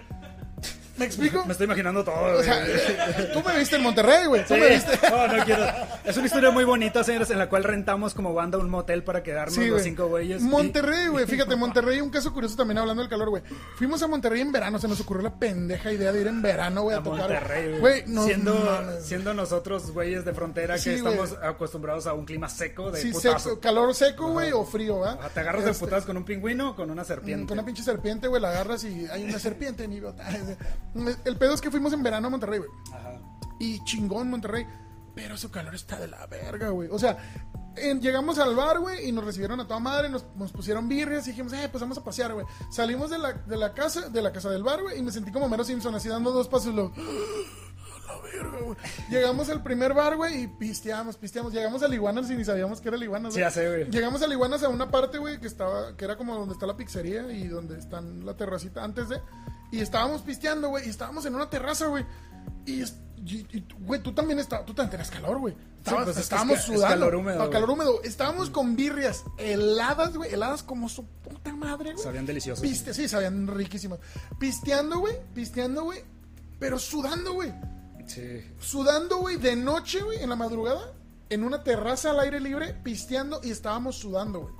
¿Me 0.95 1.05
explico? 1.05 1.43
Me 1.45 1.53
estoy 1.53 1.65
imaginando 1.65 2.03
todo, 2.03 2.37
O 2.39 2.43
sea, 2.43 2.63
güey. 2.63 3.33
tú 3.33 3.41
me 3.43 3.57
viste 3.57 3.77
en 3.77 3.81
Monterrey, 3.81 4.27
güey. 4.27 4.45
Tú 4.45 4.53
Sí. 4.53 4.59
me 4.59 4.69
viste. 4.69 4.99
No, 5.09 5.27
no 5.27 5.43
quiero. 5.43 5.65
Es 6.05 6.15
una 6.17 6.27
historia 6.27 6.51
muy 6.51 6.65
bonita, 6.65 7.03
señores, 7.03 7.31
en 7.31 7.39
la 7.39 7.49
cual 7.49 7.63
rentamos 7.63 8.13
como 8.13 8.31
banda 8.35 8.59
un 8.59 8.69
motel 8.69 9.03
para 9.03 9.23
quedarnos 9.23 9.55
Sí, 9.55 9.67
los 9.69 9.81
cinco 9.81 10.07
güeyes. 10.07 10.43
Monterrey, 10.43 11.07
güey. 11.07 11.25
Fíjate, 11.27 11.55
Monterrey, 11.55 11.99
un 11.99 12.11
caso 12.11 12.31
curioso 12.31 12.55
también 12.55 12.77
hablando 12.77 13.01
del 13.01 13.09
calor, 13.09 13.29
güey. 13.31 13.41
Fuimos 13.75 14.03
a 14.03 14.07
Monterrey 14.07 14.41
en 14.41 14.51
verano. 14.51 14.77
Se 14.77 14.87
nos 14.87 14.99
ocurrió 15.01 15.23
la 15.23 15.33
pendeja 15.33 15.91
idea 15.91 16.11
de 16.11 16.21
ir 16.21 16.27
en 16.27 16.43
verano, 16.43 16.83
güey, 16.83 16.95
a, 16.95 16.99
a 16.99 17.03
tocar. 17.03 17.21
Monterrey, 17.21 17.79
güey. 17.79 18.03
No 18.05 18.23
siendo, 18.25 19.01
siendo 19.01 19.33
nosotros 19.33 19.89
güeyes 19.91 20.25
de 20.25 20.33
frontera 20.33 20.77
Sí, 20.77 20.91
que 20.91 20.95
estamos 20.97 21.33
acostumbrados 21.41 22.05
a 22.05 22.13
un 22.13 22.25
clima 22.25 22.47
seco 22.49 22.91
de 22.91 23.01
Sí, 23.01 23.11
putazo. 23.11 23.49
seco, 23.49 23.59
calor 23.59 23.95
seco, 23.95 24.31
güey, 24.31 24.51
o 24.51 24.63
frío, 24.63 24.99
¿va? 24.99 25.17
Te 25.33 25.39
agarras 25.39 25.65
de 25.65 25.71
Este, 25.71 25.83
putazo 25.85 26.05
con 26.05 26.17
un 26.17 26.23
pingüino 26.23 26.69
o 26.69 26.75
con 26.75 26.91
una 26.91 27.01
Mm, 27.01 27.05
serpiente. 27.05 27.47
Con 27.47 27.57
una 27.57 27.65
pinche 27.65 27.81
serpiente, 27.81 28.27
güey, 28.27 28.39
la 28.39 28.49
agarras 28.49 28.83
y 28.83 29.07
hay 29.11 29.23
una 29.23 29.39
serpiente 29.39 29.85
en 29.85 29.93
idiota. 29.93 30.23
El 31.25 31.37
pedo 31.37 31.53
es 31.53 31.61
que 31.61 31.71
fuimos 31.71 31.93
en 31.93 32.03
verano 32.03 32.27
a 32.27 32.29
Monterrey, 32.31 32.59
güey. 32.59 32.69
Ajá. 32.93 33.19
Y 33.59 33.83
chingón 33.83 34.29
Monterrey. 34.29 34.65
Pero 35.15 35.37
su 35.37 35.51
calor 35.51 35.75
está 35.75 35.99
de 35.99 36.07
la 36.07 36.25
verga, 36.25 36.69
güey. 36.69 36.89
O 36.91 36.97
sea, 36.97 37.17
en- 37.75 38.01
llegamos 38.01 38.39
al 38.39 38.55
bar, 38.55 38.79
güey, 38.79 39.07
y 39.07 39.11
nos 39.11 39.23
recibieron 39.23 39.59
a 39.59 39.67
toda 39.67 39.79
madre, 39.79 40.09
nos, 40.09 40.25
nos 40.35 40.51
pusieron 40.51 40.87
birrias 40.89 41.27
y 41.27 41.31
dijimos, 41.31 41.53
eh, 41.53 41.69
pues 41.71 41.81
vamos 41.81 41.99
a 41.99 42.03
pasear, 42.03 42.33
güey. 42.33 42.45
Salimos 42.71 43.11
de 43.11 43.19
la, 43.19 43.33
de 43.33 43.55
la 43.57 43.73
casa, 43.73 44.09
de 44.09 44.21
la 44.23 44.31
casa 44.31 44.49
del 44.49 44.63
bar, 44.63 44.81
güey, 44.81 44.97
y 44.97 45.03
me 45.03 45.11
sentí 45.11 45.31
como 45.31 45.47
Mero 45.47 45.63
Simpson, 45.63 45.93
así 45.93 46.09
dando 46.09 46.31
dos 46.31 46.47
pasos 46.47 46.73
lo... 46.73 46.91
"A 48.07 48.15
la 48.15 48.21
verga, 48.21 48.59
güey". 48.61 48.77
Llegamos 49.09 49.49
al 49.49 49.63
primer 49.63 49.93
bar, 49.93 50.15
güey, 50.15 50.43
y 50.43 50.47
pisteamos, 50.47 51.17
pisteamos. 51.17 51.53
Llegamos 51.53 51.81
al 51.83 51.93
Iguanas 51.93 52.29
y 52.31 52.35
ni 52.35 52.45
sabíamos 52.45 52.81
que 52.81 52.87
era 52.89 52.97
el 52.97 53.03
Iguanas, 53.03 53.33
Sí, 53.33 53.39
ya 53.39 53.49
sé, 53.51 53.67
güey. 53.67 53.89
Llegamos 53.89 54.21
al 54.21 54.31
Iguanas 54.31 54.63
a 54.63 54.69
una 54.69 54.89
parte, 54.91 55.17
güey, 55.17 55.39
que 55.39 55.47
estaba, 55.47 55.95
que 55.95 56.05
era 56.05 56.17
como 56.17 56.35
donde 56.35 56.53
está 56.53 56.65
la 56.65 56.75
pizzería 56.77 57.31
y 57.31 57.47
donde 57.47 57.77
está 57.79 58.01
la 58.01 58.35
terracita 58.35 58.83
antes 58.83 59.09
de. 59.09 59.21
Y 59.71 59.79
estábamos 59.81 60.21
pisteando, 60.21 60.69
güey, 60.69 60.85
y 60.85 60.89
estábamos 60.89 61.25
en 61.25 61.35
una 61.35 61.49
terraza, 61.49 61.87
güey. 61.87 62.05
Y, 62.65 62.83
güey, 63.79 64.01
tú 64.01 64.13
también 64.13 64.39
estabas, 64.39 64.65
tú 64.65 64.73
también 64.73 64.91
tenías 64.91 65.09
calor, 65.11 65.37
güey. 65.39 65.55
Pues 65.83 66.07
es 66.09 66.15
que 66.15 66.21
estábamos 66.21 66.59
es 66.59 66.65
ca- 66.65 66.71
es 66.73 66.77
sudando. 66.79 66.95
calor 66.95 67.15
húmedo, 67.15 67.43
No, 67.43 67.49
calor 67.49 67.69
húmedo. 67.71 68.01
Estábamos 68.03 68.49
con 68.49 68.75
birrias 68.75 69.23
heladas, 69.37 70.15
güey, 70.15 70.33
heladas 70.33 70.63
como 70.63 70.87
su 70.87 71.05
puta 71.05 71.53
madre, 71.53 71.91
güey. 71.93 72.03
Sabían 72.03 72.25
deliciosos. 72.25 72.61
Piste, 72.61 72.93
sí, 72.93 73.07
sabían 73.09 73.47
riquísimas. 73.47 73.99
Pisteando, 74.39 74.99
güey, 74.99 75.15
pisteando, 75.33 75.83
güey, 75.83 76.03
pero 76.59 76.79
sudando, 76.79 77.33
güey. 77.33 77.51
Sí. 78.05 78.43
Sudando, 78.59 79.17
güey, 79.17 79.37
de 79.37 79.55
noche, 79.55 80.01
güey, 80.01 80.21
en 80.21 80.29
la 80.29 80.35
madrugada, 80.35 80.93
en 81.29 81.43
una 81.43 81.63
terraza 81.63 82.11
al 82.11 82.19
aire 82.19 82.39
libre, 82.39 82.73
pisteando 82.83 83.39
y 83.43 83.51
estábamos 83.51 83.97
sudando, 83.97 84.41
güey. 84.41 84.53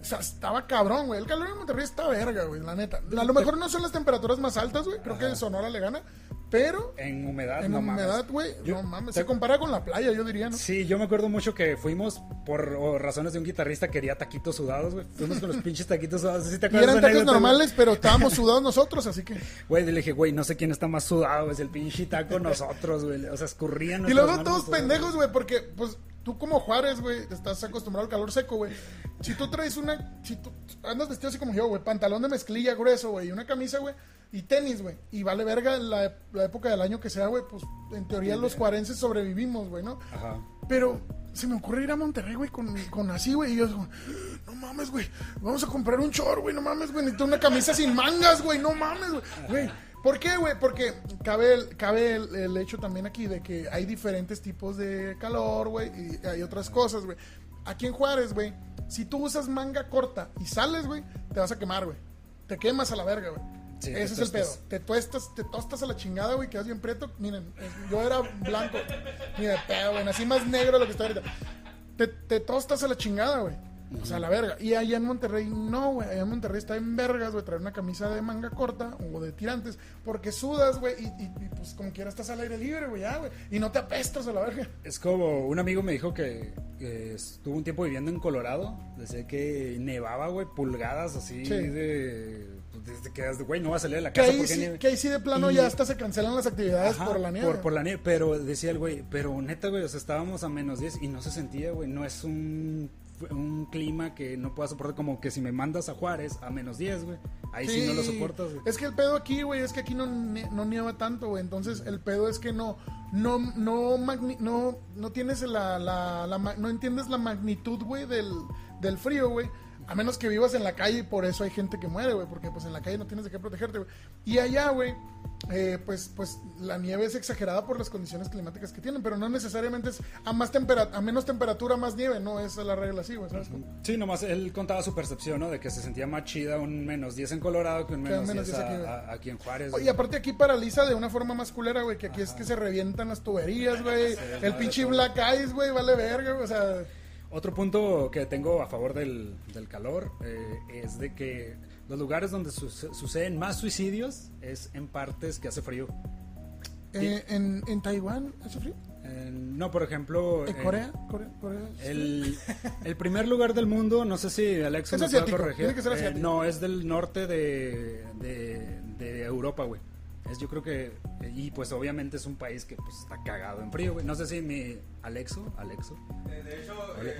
O 0.00 0.04
sea, 0.04 0.18
estaba 0.18 0.66
cabrón, 0.66 1.08
güey. 1.08 1.20
El 1.20 1.26
calor 1.26 1.48
en 1.48 1.58
Monterrey 1.58 1.84
está 1.84 2.08
verga, 2.08 2.44
güey, 2.44 2.60
la 2.62 2.74
neta. 2.74 3.00
A 3.18 3.24
lo 3.24 3.34
mejor 3.34 3.58
no 3.58 3.68
son 3.68 3.82
las 3.82 3.92
temperaturas 3.92 4.38
más 4.38 4.56
altas, 4.56 4.86
güey. 4.86 4.98
Creo 5.00 5.18
que 5.18 5.36
Sonora 5.36 5.68
le 5.68 5.78
gana. 5.78 6.02
Pero 6.50 6.94
En 6.96 7.26
humedad, 7.26 7.64
en 7.64 7.70
no 7.72 7.78
humedad, 7.78 8.26
güey, 8.28 8.52
no 8.66 8.82
mames. 8.82 9.14
te- 9.14 9.20
Se 9.20 9.26
compara 9.26 9.58
con 9.58 9.70
la 9.70 9.84
playa, 9.84 10.10
yo 10.10 10.24
diría, 10.24 10.50
¿no? 10.50 10.56
Sí, 10.56 10.84
yo 10.84 10.98
me 10.98 11.04
acuerdo 11.04 11.28
mucho 11.28 11.54
que 11.54 11.76
fuimos 11.76 12.20
por 12.44 12.72
razones 13.00 13.32
de 13.32 13.38
un 13.38 13.44
guitarrista 13.44 13.88
quería 13.88 14.16
taquitos 14.18 14.56
sudados, 14.56 14.94
güey. 14.94 15.06
Fuimos 15.16 15.38
con 15.38 15.48
los 15.50 15.56
pinches 15.62 15.86
taquitos 15.86 16.22
sudados. 16.22 16.46
¿Sí 16.48 16.58
te 16.58 16.66
Y 16.66 16.68
acuerdas 16.68 16.88
eran 16.90 16.96
tacos 16.96 17.04
anécdota, 17.10 17.24
güey? 17.32 17.40
normales, 17.42 17.72
pero 17.76 17.92
estábamos 17.92 18.32
sudados 18.34 18.62
nosotros, 18.62 19.06
así 19.06 19.22
que. 19.22 19.40
Güey, 19.68 19.84
le 19.86 19.92
dije, 19.92 20.10
güey, 20.12 20.32
no 20.32 20.42
sé 20.42 20.56
quién 20.56 20.72
está 20.72 20.88
más 20.88 21.04
sudado, 21.04 21.50
es 21.52 21.60
el 21.60 21.68
pinche 21.68 22.06
taco 22.06 22.40
nosotros, 22.40 23.04
güey. 23.04 23.24
O 23.26 23.36
sea, 23.36 23.46
escurrían 23.46 24.08
Y 24.08 24.12
luego 24.14 24.42
todos 24.42 24.64
pendejos, 24.64 25.14
güey, 25.14 25.30
porque, 25.32 25.60
pues, 25.60 25.98
tú 26.24 26.36
como 26.36 26.58
Juárez, 26.58 27.00
güey, 27.00 27.20
estás 27.30 27.62
acostumbrado 27.62 28.06
al 28.06 28.10
calor 28.10 28.32
seco, 28.32 28.56
güey. 28.56 28.72
Si 29.20 29.34
tú 29.34 29.48
traes 29.50 29.76
una. 29.76 30.18
Si 30.24 30.34
tú 30.34 30.50
andas 30.82 31.08
vestido 31.08 31.28
así 31.28 31.38
como 31.38 31.52
yo, 31.54 31.68
güey, 31.68 31.84
pantalón 31.84 32.22
de 32.22 32.28
mezclilla 32.28 32.74
grueso, 32.74 33.10
güey, 33.12 33.28
y 33.28 33.32
una 33.32 33.46
camisa, 33.46 33.78
güey, 33.78 33.94
y 34.32 34.42
tenis, 34.42 34.82
güey, 34.82 34.96
y 35.10 35.22
vale 35.22 35.44
verga 35.44 35.76
la, 35.78 36.14
la 36.32 36.44
época 36.44 36.68
del 36.68 36.82
año 36.82 37.00
que 37.00 37.10
sea, 37.10 37.26
güey, 37.26 37.42
pues, 37.48 37.62
en 37.92 38.06
teoría 38.06 38.36
los 38.36 38.54
juarenses 38.54 38.96
sobrevivimos, 38.96 39.68
güey, 39.68 39.82
¿no? 39.82 39.98
Ajá. 40.12 40.40
Pero 40.68 41.00
se 41.32 41.46
me 41.46 41.56
ocurre 41.56 41.84
ir 41.84 41.90
a 41.90 41.96
Monterrey, 41.96 42.34
güey, 42.34 42.50
con, 42.50 42.74
con 42.90 43.10
así, 43.10 43.34
güey. 43.34 43.52
Y 43.52 43.56
yo 43.56 43.66
digo, 43.66 43.88
no 44.46 44.54
mames, 44.54 44.90
güey. 44.90 45.08
Vamos 45.40 45.62
a 45.64 45.66
comprar 45.66 45.98
un 46.00 46.10
short, 46.10 46.42
güey. 46.42 46.54
No 46.54 46.62
mames, 46.62 46.92
güey. 46.92 47.04
Necesito 47.04 47.24
una 47.24 47.38
camisa 47.38 47.74
sin 47.74 47.94
mangas, 47.94 48.42
güey. 48.42 48.58
No 48.58 48.72
mames, 48.74 49.10
güey. 49.10 49.22
Güey. 49.48 49.70
¿Por 50.02 50.18
qué, 50.18 50.36
güey? 50.36 50.58
Porque 50.58 50.94
cabe, 51.22 51.54
el, 51.54 51.76
cabe 51.76 52.14
el, 52.14 52.34
el 52.34 52.56
hecho 52.56 52.78
también 52.78 53.06
aquí 53.06 53.26
de 53.26 53.42
que 53.42 53.68
hay 53.70 53.84
diferentes 53.84 54.40
tipos 54.40 54.76
de 54.76 55.16
calor, 55.20 55.68
güey. 55.68 55.88
Y 55.88 56.26
hay 56.26 56.42
otras 56.42 56.70
cosas, 56.70 57.04
güey. 57.04 57.16
Aquí 57.64 57.86
en 57.86 57.92
Juárez, 57.92 58.32
güey. 58.32 58.54
Si 58.88 59.04
tú 59.04 59.24
usas 59.24 59.48
manga 59.48 59.88
corta 59.88 60.30
y 60.40 60.46
sales, 60.46 60.86
güey, 60.86 61.04
te 61.32 61.40
vas 61.40 61.52
a 61.52 61.58
quemar, 61.58 61.84
güey. 61.84 61.96
Te 62.46 62.58
quemas 62.58 62.90
a 62.92 62.96
la 62.96 63.04
verga, 63.04 63.30
güey. 63.30 63.59
Sí, 63.80 63.90
Ese 63.90 64.12
es 64.14 64.18
el 64.20 64.30
pedo. 64.30 64.48
Te 64.68 64.78
tuestas, 64.80 65.34
te 65.34 65.42
tostas 65.44 65.82
a 65.82 65.86
la 65.86 65.96
chingada, 65.96 66.34
güey, 66.34 66.48
quedas 66.50 66.66
bien 66.66 66.80
preto. 66.80 67.10
Miren, 67.18 67.52
yo 67.90 68.00
era 68.02 68.20
blanco. 68.20 68.78
Ni 69.38 69.46
de 69.46 69.56
pedo, 69.66 69.92
güey. 69.92 70.04
Nací 70.04 70.24
más 70.26 70.46
negro 70.46 70.72
de 70.74 70.78
lo 70.80 70.84
que 70.84 70.92
estoy 70.92 71.08
ahorita. 71.08 71.22
Te, 71.96 72.06
te 72.06 72.40
tostas 72.40 72.82
a 72.82 72.88
la 72.88 72.96
chingada, 72.96 73.40
güey. 73.40 73.54
O 74.00 74.06
sea, 74.06 74.18
a 74.18 74.20
la 74.20 74.28
verga. 74.28 74.56
Y 74.60 74.74
allá 74.74 74.98
en 74.98 75.04
Monterrey, 75.04 75.46
no, 75.52 75.94
güey. 75.94 76.08
Allá 76.08 76.20
en 76.22 76.28
Monterrey 76.28 76.58
está 76.58 76.76
en 76.76 76.94
vergas, 76.94 77.32
güey, 77.32 77.44
traer 77.44 77.60
una 77.60 77.72
camisa 77.72 78.08
de 78.08 78.22
manga 78.22 78.50
corta 78.50 78.96
o 79.12 79.20
de 79.20 79.32
tirantes. 79.32 79.78
Porque 80.04 80.30
sudas, 80.30 80.78
güey, 80.78 80.94
y, 81.00 81.06
y- 81.06 81.32
y, 81.44 81.48
pues 81.56 81.74
como 81.74 81.90
quiera 81.92 82.08
estás 82.08 82.30
al 82.30 82.38
aire 82.40 82.56
libre, 82.56 82.86
güey, 82.86 83.00
ya, 83.02 83.16
güey. 83.18 83.32
Y 83.50 83.58
no 83.58 83.72
te 83.72 83.80
apestas 83.80 84.28
a 84.28 84.32
la 84.32 84.42
verga. 84.42 84.68
Es 84.84 85.00
como 85.00 85.46
un 85.48 85.58
amigo 85.58 85.82
me 85.82 85.90
dijo 85.92 86.14
que, 86.14 86.54
que 86.78 87.14
estuvo 87.14 87.56
un 87.56 87.64
tiempo 87.64 87.82
viviendo 87.82 88.12
en 88.12 88.20
Colorado. 88.20 88.78
Decía 88.96 89.26
que 89.26 89.76
nevaba, 89.80 90.28
güey, 90.28 90.46
pulgadas 90.54 91.16
así 91.16 91.44
Sí. 91.46 91.50
de. 91.50 92.59
Pues, 92.84 92.98
Desde 92.98 93.12
que, 93.12 93.22
desde, 93.22 93.44
güey, 93.44 93.60
no 93.60 93.70
va 93.70 93.76
a 93.76 93.80
salir 93.80 93.96
de 93.96 94.02
la 94.02 94.12
Que 94.12 94.20
casa 94.20 94.32
ahí, 94.32 94.36
porque 94.38 94.52
sí, 94.54 94.58
nieve. 94.60 94.78
que 94.78 94.86
ahí 94.88 94.96
sí 94.96 95.08
de 95.08 95.20
plano 95.20 95.50
Y- 95.50 95.54
ya 95.54 95.66
hasta 95.66 95.84
se 95.86 95.96
cancelan 95.96 96.34
las 96.34 96.46
actividades 96.46 96.92
Ajá, 96.96 97.06
por 97.06 97.20
la 97.20 97.30
nieve. 97.30 97.46
Por, 97.46 97.60
por 97.60 97.72
la 97.72 97.82
nieve, 97.82 98.00
pero 98.02 98.38
decía 98.38 98.70
el 98.70 98.78
güey, 98.78 99.04
pero 99.10 99.40
neta, 99.42 99.68
güey, 99.68 99.82
o 99.84 99.88
sea, 99.88 99.98
estábamos 99.98 100.42
a 100.44 100.48
menos 100.48 100.80
10 100.80 101.02
y 101.02 101.08
no 101.08 101.22
se 101.22 101.30
sentía, 101.30 101.72
güey, 101.72 101.88
no 101.88 102.04
es 102.04 102.24
un, 102.24 102.90
un 103.30 103.66
clima 103.66 104.14
que 104.14 104.36
no 104.36 104.54
pueda 104.54 104.68
soportar, 104.68 104.94
como 104.96 105.20
que 105.20 105.30
si 105.30 105.40
me 105.40 105.52
mandas 105.52 105.88
a 105.88 105.94
Juárez 105.94 106.38
a 106.42 106.50
menos 106.50 106.78
10, 106.78 107.04
güey, 107.04 107.18
ahí 107.52 107.68
sí, 107.68 107.84
no 107.86 107.94
lo 107.94 108.02
soportas, 108.02 108.48
güey. 108.52 108.60
Es 108.66 108.76
que 108.78 108.86
el 108.86 108.94
pedo 108.94 109.14
aquí, 109.16 109.42
güey, 109.42 109.60
es 109.60 109.72
que 109.72 109.80
aquí 109.80 109.94
no, 109.94 110.06
no 110.06 110.64
nieva 110.64 110.96
tanto, 110.96 111.28
güey. 111.28 111.42
Entonces, 111.42 111.82
el 111.86 112.00
pedo 112.00 112.28
es 112.28 112.38
que 112.38 112.52
no, 112.52 112.78
no, 113.12 113.38
no, 113.56 113.98
magni- 113.98 114.38
no, 114.38 114.78
no 114.96 115.12
tienes 115.12 115.42
la, 115.42 115.78
la, 115.78 116.26
la 116.26 116.38
no 116.38 116.68
entiendes 116.70 117.08
la 117.08 117.18
magnitud, 117.18 117.82
güey, 117.82 118.06
del, 118.06 118.30
del 118.80 118.96
frío, 118.98 119.28
güey. 119.28 119.48
A 119.90 119.94
menos 119.96 120.16
que 120.18 120.28
vivas 120.28 120.54
en 120.54 120.62
la 120.62 120.74
calle 120.76 120.98
y 121.00 121.02
por 121.02 121.24
eso 121.24 121.42
hay 121.42 121.50
gente 121.50 121.78
que 121.80 121.88
muere, 121.88 122.12
güey. 122.12 122.26
Porque 122.28 122.48
pues 122.50 122.64
en 122.64 122.72
la 122.72 122.80
calle 122.80 122.96
no 122.96 123.06
tienes 123.08 123.24
de 123.24 123.30
qué 123.32 123.40
protegerte, 123.40 123.78
güey. 123.78 123.90
Y 124.24 124.38
allá, 124.38 124.70
güey, 124.70 124.94
eh, 125.50 125.78
pues, 125.84 126.12
pues 126.14 126.38
la 126.60 126.78
nieve 126.78 127.04
es 127.06 127.16
exagerada 127.16 127.66
por 127.66 127.76
las 127.76 127.90
condiciones 127.90 128.28
climáticas 128.28 128.72
que 128.72 128.80
tienen. 128.80 129.02
Pero 129.02 129.16
no 129.18 129.28
necesariamente 129.28 129.90
es 129.90 130.00
a, 130.24 130.32
más 130.32 130.52
tempera- 130.52 130.90
a 130.92 131.00
menos 131.00 131.24
temperatura, 131.26 131.76
más 131.76 131.96
nieve. 131.96 132.20
No 132.20 132.38
es 132.38 132.54
la 132.56 132.76
regla 132.76 133.00
así, 133.00 133.16
güey, 133.16 133.28
¿sabes? 133.30 133.48
Sí, 133.82 133.96
nomás 133.96 134.22
él 134.22 134.52
contaba 134.52 134.80
su 134.84 134.94
percepción, 134.94 135.40
¿no? 135.40 135.50
De 135.50 135.58
que 135.58 135.70
se 135.70 135.82
sentía 135.82 136.06
más 136.06 136.22
chida 136.22 136.58
un 136.58 136.86
menos 136.86 137.16
10 137.16 137.32
en 137.32 137.40
Colorado 137.40 137.86
que 137.88 137.94
un 137.94 138.02
menos, 138.02 138.28
menos 138.28 138.46
10, 138.46 138.56
10 138.58 138.58
aquí, 138.64 138.74
a- 138.74 138.78
güey. 138.78 138.88
a- 138.88 139.12
aquí 139.12 139.30
en 139.30 139.38
Juárez. 139.38 139.72
Y 139.82 139.88
aparte 139.88 140.16
aquí 140.16 140.32
paraliza 140.32 140.84
de 140.86 140.94
una 140.94 141.10
forma 141.10 141.34
más 141.34 141.50
culera, 141.50 141.82
güey, 141.82 141.98
que 141.98 142.06
aquí 142.06 142.20
es 142.22 142.30
que 142.30 142.44
se 142.44 142.54
revientan 142.54 143.08
las 143.08 143.22
tuberías, 143.22 143.82
güey. 143.82 144.14
el 144.40 144.54
pinche 144.54 144.84
Black 144.84 145.18
Ice, 145.34 145.52
güey, 145.52 145.72
vale 145.72 145.96
verga, 145.96 146.30
güey, 146.32 146.44
o 146.44 146.46
sea... 146.46 146.84
Otro 147.30 147.54
punto 147.54 148.10
que 148.10 148.26
tengo 148.26 148.60
a 148.60 148.66
favor 148.66 148.92
del, 148.92 149.36
del 149.54 149.68
calor 149.68 150.10
eh, 150.24 150.58
es 150.74 150.98
de 150.98 151.14
que 151.14 151.56
los 151.88 151.98
lugares 151.98 152.30
donde 152.32 152.50
su- 152.50 152.70
suceden 152.70 153.38
más 153.38 153.58
suicidios 153.58 154.30
es 154.42 154.70
en 154.74 154.88
partes 154.88 155.38
que 155.38 155.48
hace 155.48 155.62
frío. 155.62 155.86
eh, 156.92 157.24
en, 157.28 157.62
en 157.68 157.82
Taiwán, 157.82 158.34
¿hace 158.44 158.58
frío? 158.58 158.74
No, 159.32 159.70
por 159.70 159.82
ejemplo... 159.82 160.46
¿En 160.46 160.62
Corea? 160.62 160.92
¿Corea? 161.10 161.28
¿Corea? 161.40 161.68
El, 161.84 162.36
el 162.84 162.96
primer 162.96 163.26
lugar 163.28 163.54
del 163.54 163.66
mundo, 163.66 164.04
no 164.04 164.16
sé 164.18 164.30
si 164.30 164.60
Alex 164.62 164.92
Es 164.92 165.00
me 165.00 165.06
puede 165.06 165.16
asiático, 165.18 165.36
corregir. 165.36 165.56
tiene 165.66 165.74
que 165.74 165.82
ser 165.82 166.16
Eh, 166.16 166.18
no, 166.18 166.44
es 166.44 166.60
del 166.60 166.86
norte 166.86 167.26
de, 167.26 168.04
de, 168.20 168.80
de 168.98 169.22
Europa, 169.24 169.64
güey. 169.64 169.80
Es 170.30 170.38
yo 170.38 170.48
creo 170.48 170.62
que 170.62 170.92
y 171.34 171.50
pues 171.50 171.72
obviamente 171.72 172.16
es 172.16 172.26
un 172.26 172.36
país 172.36 172.64
que 172.64 172.76
pues 172.76 172.94
está 173.00 173.16
cagado 173.24 173.62
en 173.62 173.72
frío, 173.72 173.94
güey. 173.94 174.04
No 174.04 174.14
sé 174.14 174.26
si 174.26 174.40
mi 174.40 174.78
Alexo, 175.02 175.52
Alexo. 175.56 175.96
Eh, 176.30 176.42
De 176.44 176.62
hecho, 176.62 176.74
Hola, 176.98 177.10
el, 177.10 177.14